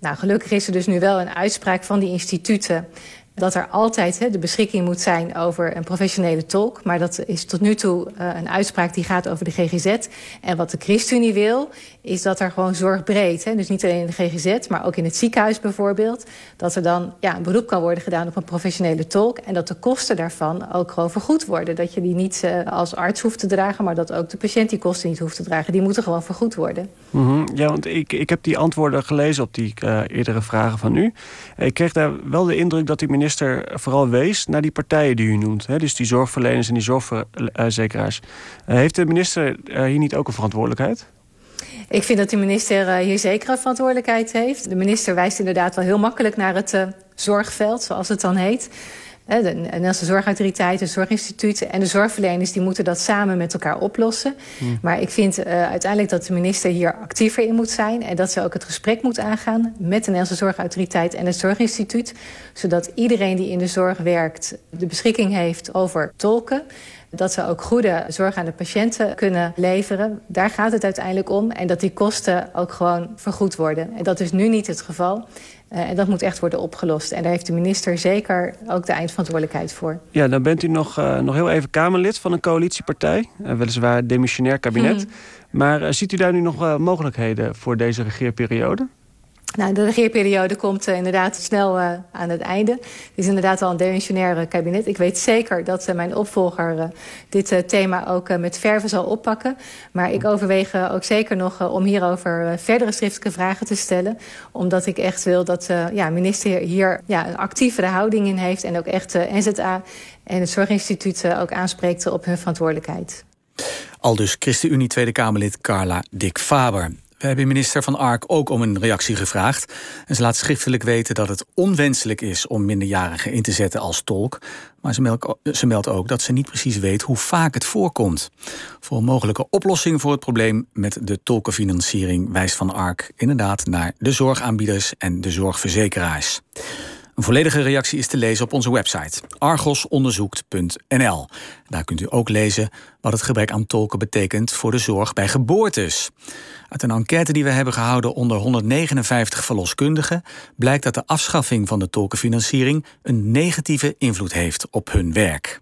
Nou, 0.00 0.16
gelukkig 0.16 0.50
is 0.50 0.66
er 0.66 0.72
dus 0.72 0.86
nu 0.86 1.00
wel 1.00 1.20
een 1.20 1.34
uitspraak 1.34 1.84
van 1.84 1.98
die 1.98 2.10
instituten 2.10 2.86
dat 3.34 3.54
er 3.54 3.68
altijd 3.68 4.18
hè, 4.18 4.30
de 4.30 4.38
beschikking 4.38 4.84
moet 4.84 5.00
zijn 5.00 5.36
over 5.36 5.76
een 5.76 5.84
professionele 5.84 6.46
tolk. 6.46 6.84
Maar 6.84 6.98
dat 6.98 7.22
is 7.26 7.44
tot 7.44 7.60
nu 7.60 7.74
toe 7.74 8.10
uh, 8.20 8.30
een 8.36 8.48
uitspraak 8.48 8.94
die 8.94 9.04
gaat 9.04 9.28
over 9.28 9.44
de 9.44 9.50
GGZ. 9.50 9.96
En 10.40 10.56
wat 10.56 10.70
de 10.70 10.76
ChristenUnie 10.80 11.32
wil, 11.32 11.68
is 12.02 12.22
dat 12.22 12.40
er 12.40 12.50
gewoon 12.50 12.74
zorgbreed... 12.74 13.44
Dus 13.56 13.68
niet 13.68 13.84
alleen 13.84 14.00
in 14.00 14.06
de 14.06 14.12
GGZ, 14.12 14.68
maar 14.68 14.86
ook 14.86 14.96
in 14.96 15.04
het 15.04 15.16
ziekenhuis 15.16 15.60
bijvoorbeeld... 15.60 16.26
dat 16.56 16.74
er 16.74 16.82
dan 16.82 17.12
ja, 17.20 17.36
een 17.36 17.42
beroep 17.42 17.66
kan 17.66 17.80
worden 17.80 18.02
gedaan 18.02 18.26
op 18.26 18.36
een 18.36 18.44
professionele 18.44 19.06
tolk... 19.06 19.38
en 19.38 19.54
dat 19.54 19.68
de 19.68 19.74
kosten 19.74 20.16
daarvan 20.16 20.72
ook 20.72 20.90
gewoon 20.90 21.10
vergoed 21.10 21.46
worden. 21.46 21.76
Dat 21.76 21.94
je 21.94 22.00
die 22.00 22.14
niet 22.14 22.42
uh, 22.44 22.66
als 22.66 22.96
arts 22.96 23.20
hoeft 23.20 23.38
te 23.38 23.46
dragen... 23.46 23.84
maar 23.84 23.94
dat 23.94 24.12
ook 24.12 24.28
de 24.28 24.36
patiënt 24.36 24.70
die 24.70 24.78
kosten 24.78 25.08
niet 25.08 25.18
hoeft 25.18 25.36
te 25.36 25.42
dragen. 25.42 25.72
Die 25.72 25.82
moeten 25.82 26.02
gewoon 26.02 26.22
vergoed 26.22 26.54
worden. 26.54 26.90
-hmm. 27.10 27.48
Ja, 27.54 27.66
want 27.66 27.86
ik, 27.86 28.12
ik 28.12 28.28
heb 28.28 28.42
die 28.42 28.58
antwoorden 28.58 29.04
gelezen 29.04 29.42
op 29.42 29.54
die 29.54 29.74
uh, 29.84 30.00
eerdere 30.06 30.42
vragen 30.42 30.78
van 30.78 30.96
u. 30.96 31.12
Ik 31.56 31.74
kreeg 31.74 31.92
daar 31.92 32.30
wel 32.30 32.44
de 32.44 32.56
indruk 32.56 32.86
dat 32.86 32.98
die 32.98 33.08
minister 33.08 33.68
vooral 33.74 34.08
wees 34.08 34.46
naar 34.46 34.62
die 34.62 34.70
partijen 34.70 35.16
die 35.16 35.26
u 35.26 35.36
noemt. 35.36 35.66
Hè? 35.66 35.78
Dus 35.78 35.94
die 35.94 36.06
zorgverleners 36.06 36.68
en 36.68 36.74
die 36.74 36.82
zorgverzekeraars. 36.82 38.20
Uh, 38.68 38.74
heeft 38.74 38.94
de 38.94 39.06
minister 39.06 39.56
hier 39.64 39.98
niet 39.98 40.14
ook 40.14 40.26
een 40.26 40.34
verantwoordelijkheid? 40.34 41.06
Ik 41.88 42.02
vind 42.02 42.18
dat 42.18 42.30
de 42.30 42.36
minister 42.36 42.86
uh, 42.86 42.96
hier 42.96 43.18
zeker 43.18 43.48
een 43.48 43.58
verantwoordelijkheid 43.58 44.32
heeft. 44.32 44.68
De 44.68 44.76
minister 44.76 45.14
wijst 45.14 45.38
inderdaad 45.38 45.74
wel 45.74 45.84
heel 45.84 45.98
makkelijk 45.98 46.36
naar 46.36 46.54
het 46.54 46.86
zorgveld, 47.14 47.82
zoals 47.82 48.08
het 48.08 48.20
dan 48.20 48.36
heet. 48.36 48.68
De 49.38 49.52
Nederlandse 49.54 50.04
Zorgautoriteit, 50.04 50.80
het 50.80 50.90
Zorginstituut 50.90 51.66
en 51.66 51.80
de 51.80 51.86
zorgverleners... 51.86 52.52
die 52.52 52.62
moeten 52.62 52.84
dat 52.84 52.98
samen 52.98 53.36
met 53.36 53.52
elkaar 53.52 53.78
oplossen. 53.78 54.34
Hmm. 54.58 54.78
Maar 54.82 55.00
ik 55.00 55.10
vind 55.10 55.38
uh, 55.38 55.44
uiteindelijk 55.70 56.10
dat 56.10 56.26
de 56.26 56.32
minister 56.32 56.70
hier 56.70 56.94
actiever 56.94 57.42
in 57.42 57.54
moet 57.54 57.70
zijn... 57.70 58.02
en 58.02 58.16
dat 58.16 58.30
ze 58.30 58.42
ook 58.42 58.52
het 58.52 58.64
gesprek 58.64 59.02
moet 59.02 59.18
aangaan 59.18 59.60
met 59.78 59.78
de 59.78 59.96
Nederlandse 59.96 60.34
Zorgautoriteit 60.34 61.14
en 61.14 61.26
het 61.26 61.36
Zorginstituut... 61.36 62.14
zodat 62.52 62.90
iedereen 62.94 63.36
die 63.36 63.50
in 63.50 63.58
de 63.58 63.66
zorg 63.66 63.98
werkt 63.98 64.54
de 64.70 64.86
beschikking 64.86 65.32
heeft 65.32 65.74
over 65.74 66.12
tolken... 66.16 66.62
Dat 67.10 67.32
ze 67.32 67.46
ook 67.46 67.62
goede 67.62 68.04
zorg 68.08 68.36
aan 68.36 68.44
de 68.44 68.52
patiënten 68.52 69.14
kunnen 69.14 69.52
leveren. 69.56 70.20
Daar 70.26 70.50
gaat 70.50 70.72
het 70.72 70.84
uiteindelijk 70.84 71.30
om. 71.30 71.50
En 71.50 71.66
dat 71.66 71.80
die 71.80 71.92
kosten 71.92 72.54
ook 72.54 72.72
gewoon 72.72 73.08
vergoed 73.16 73.56
worden. 73.56 73.92
En 73.96 74.02
dat 74.02 74.20
is 74.20 74.32
nu 74.32 74.48
niet 74.48 74.66
het 74.66 74.80
geval. 74.80 75.28
Uh, 75.72 75.88
en 75.88 75.96
dat 75.96 76.08
moet 76.08 76.22
echt 76.22 76.38
worden 76.38 76.60
opgelost. 76.60 77.12
En 77.12 77.22
daar 77.22 77.32
heeft 77.32 77.46
de 77.46 77.52
minister 77.52 77.98
zeker 77.98 78.54
ook 78.66 78.86
de 78.86 78.92
eindverantwoordelijkheid 78.92 79.72
voor. 79.72 79.98
Ja, 80.10 80.28
dan 80.28 80.42
bent 80.42 80.62
u 80.62 80.68
nog, 80.68 80.98
uh, 80.98 81.18
nog 81.18 81.34
heel 81.34 81.50
even 81.50 81.70
Kamerlid 81.70 82.18
van 82.18 82.32
een 82.32 82.40
coalitiepartij. 82.40 83.28
Uh, 83.42 83.52
weliswaar 83.52 84.06
demissionair 84.06 84.58
kabinet. 84.58 85.04
Mm. 85.04 85.10
Maar 85.50 85.94
ziet 85.94 86.12
u 86.12 86.16
daar 86.16 86.32
nu 86.32 86.40
nog 86.40 86.78
mogelijkheden 86.78 87.54
voor 87.54 87.76
deze 87.76 88.02
regeerperiode? 88.02 88.88
Nou, 89.56 89.72
de 89.72 89.84
regeerperiode 89.84 90.56
komt 90.56 90.88
uh, 90.88 90.96
inderdaad 90.96 91.36
snel 91.36 91.78
uh, 91.78 91.92
aan 92.12 92.28
het 92.28 92.40
einde. 92.40 92.72
Het 92.72 93.12
is 93.14 93.26
inderdaad 93.26 93.62
al 93.62 93.70
een 93.70 93.76
demissionair 93.76 94.46
kabinet. 94.46 94.86
Ik 94.86 94.96
weet 94.96 95.18
zeker 95.18 95.64
dat 95.64 95.88
uh, 95.88 95.94
mijn 95.94 96.16
opvolger 96.16 96.90
dit 97.28 97.68
thema 97.68 98.08
ook 98.08 98.38
met 98.38 98.58
verve 98.58 98.88
zal 98.88 99.04
oppakken. 99.04 99.56
Maar 99.92 100.12
ik 100.12 100.24
overweeg 100.24 100.90
ook 100.90 101.04
zeker 101.04 101.36
nog 101.36 101.70
om 101.70 101.84
hierover 101.84 102.58
verdere 102.58 102.92
schriftelijke 102.92 103.30
vragen 103.30 103.66
te 103.66 103.74
stellen. 103.74 104.18
Omdat 104.52 104.86
ik 104.86 104.98
echt 104.98 105.24
wil 105.24 105.44
dat 105.44 105.64
de 105.64 105.88
ja, 105.92 106.10
minister 106.10 106.58
hier 106.58 107.00
ja, 107.06 107.28
een 107.28 107.36
actievere 107.36 107.86
houding 107.86 108.26
in 108.26 108.36
heeft. 108.36 108.64
En 108.64 108.78
ook 108.78 108.86
echt 108.86 109.14
NZA 109.14 109.82
en 110.24 110.40
het 110.40 110.50
Zorginstituut 110.50 111.34
ook 111.34 111.52
aanspreekt 111.52 112.06
op 112.06 112.24
hun 112.24 112.38
verantwoordelijkheid. 112.38 113.24
Al 114.00 114.14
dus 114.14 114.36
ChristenUnie 114.38 114.88
Tweede 114.88 115.12
Kamerlid 115.12 115.60
Carla 115.60 116.02
Dick 116.10 116.38
Faber. 116.38 116.90
We 117.20 117.26
hebben 117.26 117.46
minister 117.46 117.82
Van 117.82 117.98
Ark 117.98 118.24
ook 118.26 118.48
om 118.48 118.62
een 118.62 118.78
reactie 118.78 119.16
gevraagd. 119.16 119.72
En 120.06 120.14
ze 120.14 120.22
laat 120.22 120.36
schriftelijk 120.36 120.82
weten 120.82 121.14
dat 121.14 121.28
het 121.28 121.44
onwenselijk 121.54 122.20
is 122.20 122.46
om 122.46 122.64
minderjarigen 122.64 123.32
in 123.32 123.42
te 123.42 123.52
zetten 123.52 123.80
als 123.80 124.02
tolk. 124.02 124.38
Maar 124.80 124.94
ze 124.94 125.66
meldt, 125.66 125.88
ook 125.88 126.08
dat 126.08 126.22
ze 126.22 126.32
niet 126.32 126.46
precies 126.46 126.78
weet 126.78 127.02
hoe 127.02 127.16
vaak 127.16 127.54
het 127.54 127.64
voorkomt. 127.64 128.30
Voor 128.80 128.98
een 128.98 129.04
mogelijke 129.04 129.46
oplossing 129.50 130.00
voor 130.00 130.10
het 130.10 130.20
probleem 130.20 130.66
met 130.72 130.98
de 131.02 131.22
tolkenfinanciering 131.22 132.32
wijst 132.32 132.56
Van 132.56 132.72
Ark 132.72 133.12
inderdaad 133.16 133.66
naar 133.66 133.92
de 133.98 134.12
zorgaanbieders 134.12 134.92
en 134.98 135.20
de 135.20 135.30
zorgverzekeraars. 135.30 136.40
Een 137.20 137.26
volledige 137.26 137.62
reactie 137.62 137.98
is 137.98 138.06
te 138.06 138.16
lezen 138.16 138.44
op 138.44 138.52
onze 138.52 138.72
website 138.72 139.20
argosonderzoekt.nl. 139.38 141.26
Daar 141.68 141.84
kunt 141.84 142.00
u 142.00 142.06
ook 142.08 142.28
lezen 142.28 142.68
wat 143.00 143.12
het 143.12 143.22
gebrek 143.22 143.50
aan 143.50 143.66
tolken 143.66 143.98
betekent 143.98 144.52
voor 144.52 144.70
de 144.70 144.78
zorg 144.78 145.12
bij 145.12 145.28
geboortes. 145.28 146.10
Uit 146.68 146.82
een 146.82 146.90
enquête 146.90 147.32
die 147.32 147.44
we 147.44 147.50
hebben 147.50 147.72
gehouden 147.72 148.14
onder 148.14 148.36
159 148.36 149.44
verloskundigen 149.44 150.22
blijkt 150.56 150.82
dat 150.82 150.94
de 150.94 151.06
afschaffing 151.06 151.68
van 151.68 151.78
de 151.78 151.90
tolkenfinanciering 151.90 152.84
een 153.02 153.30
negatieve 153.30 153.94
invloed 153.98 154.32
heeft 154.32 154.66
op 154.70 154.92
hun 154.92 155.12
werk. 155.12 155.60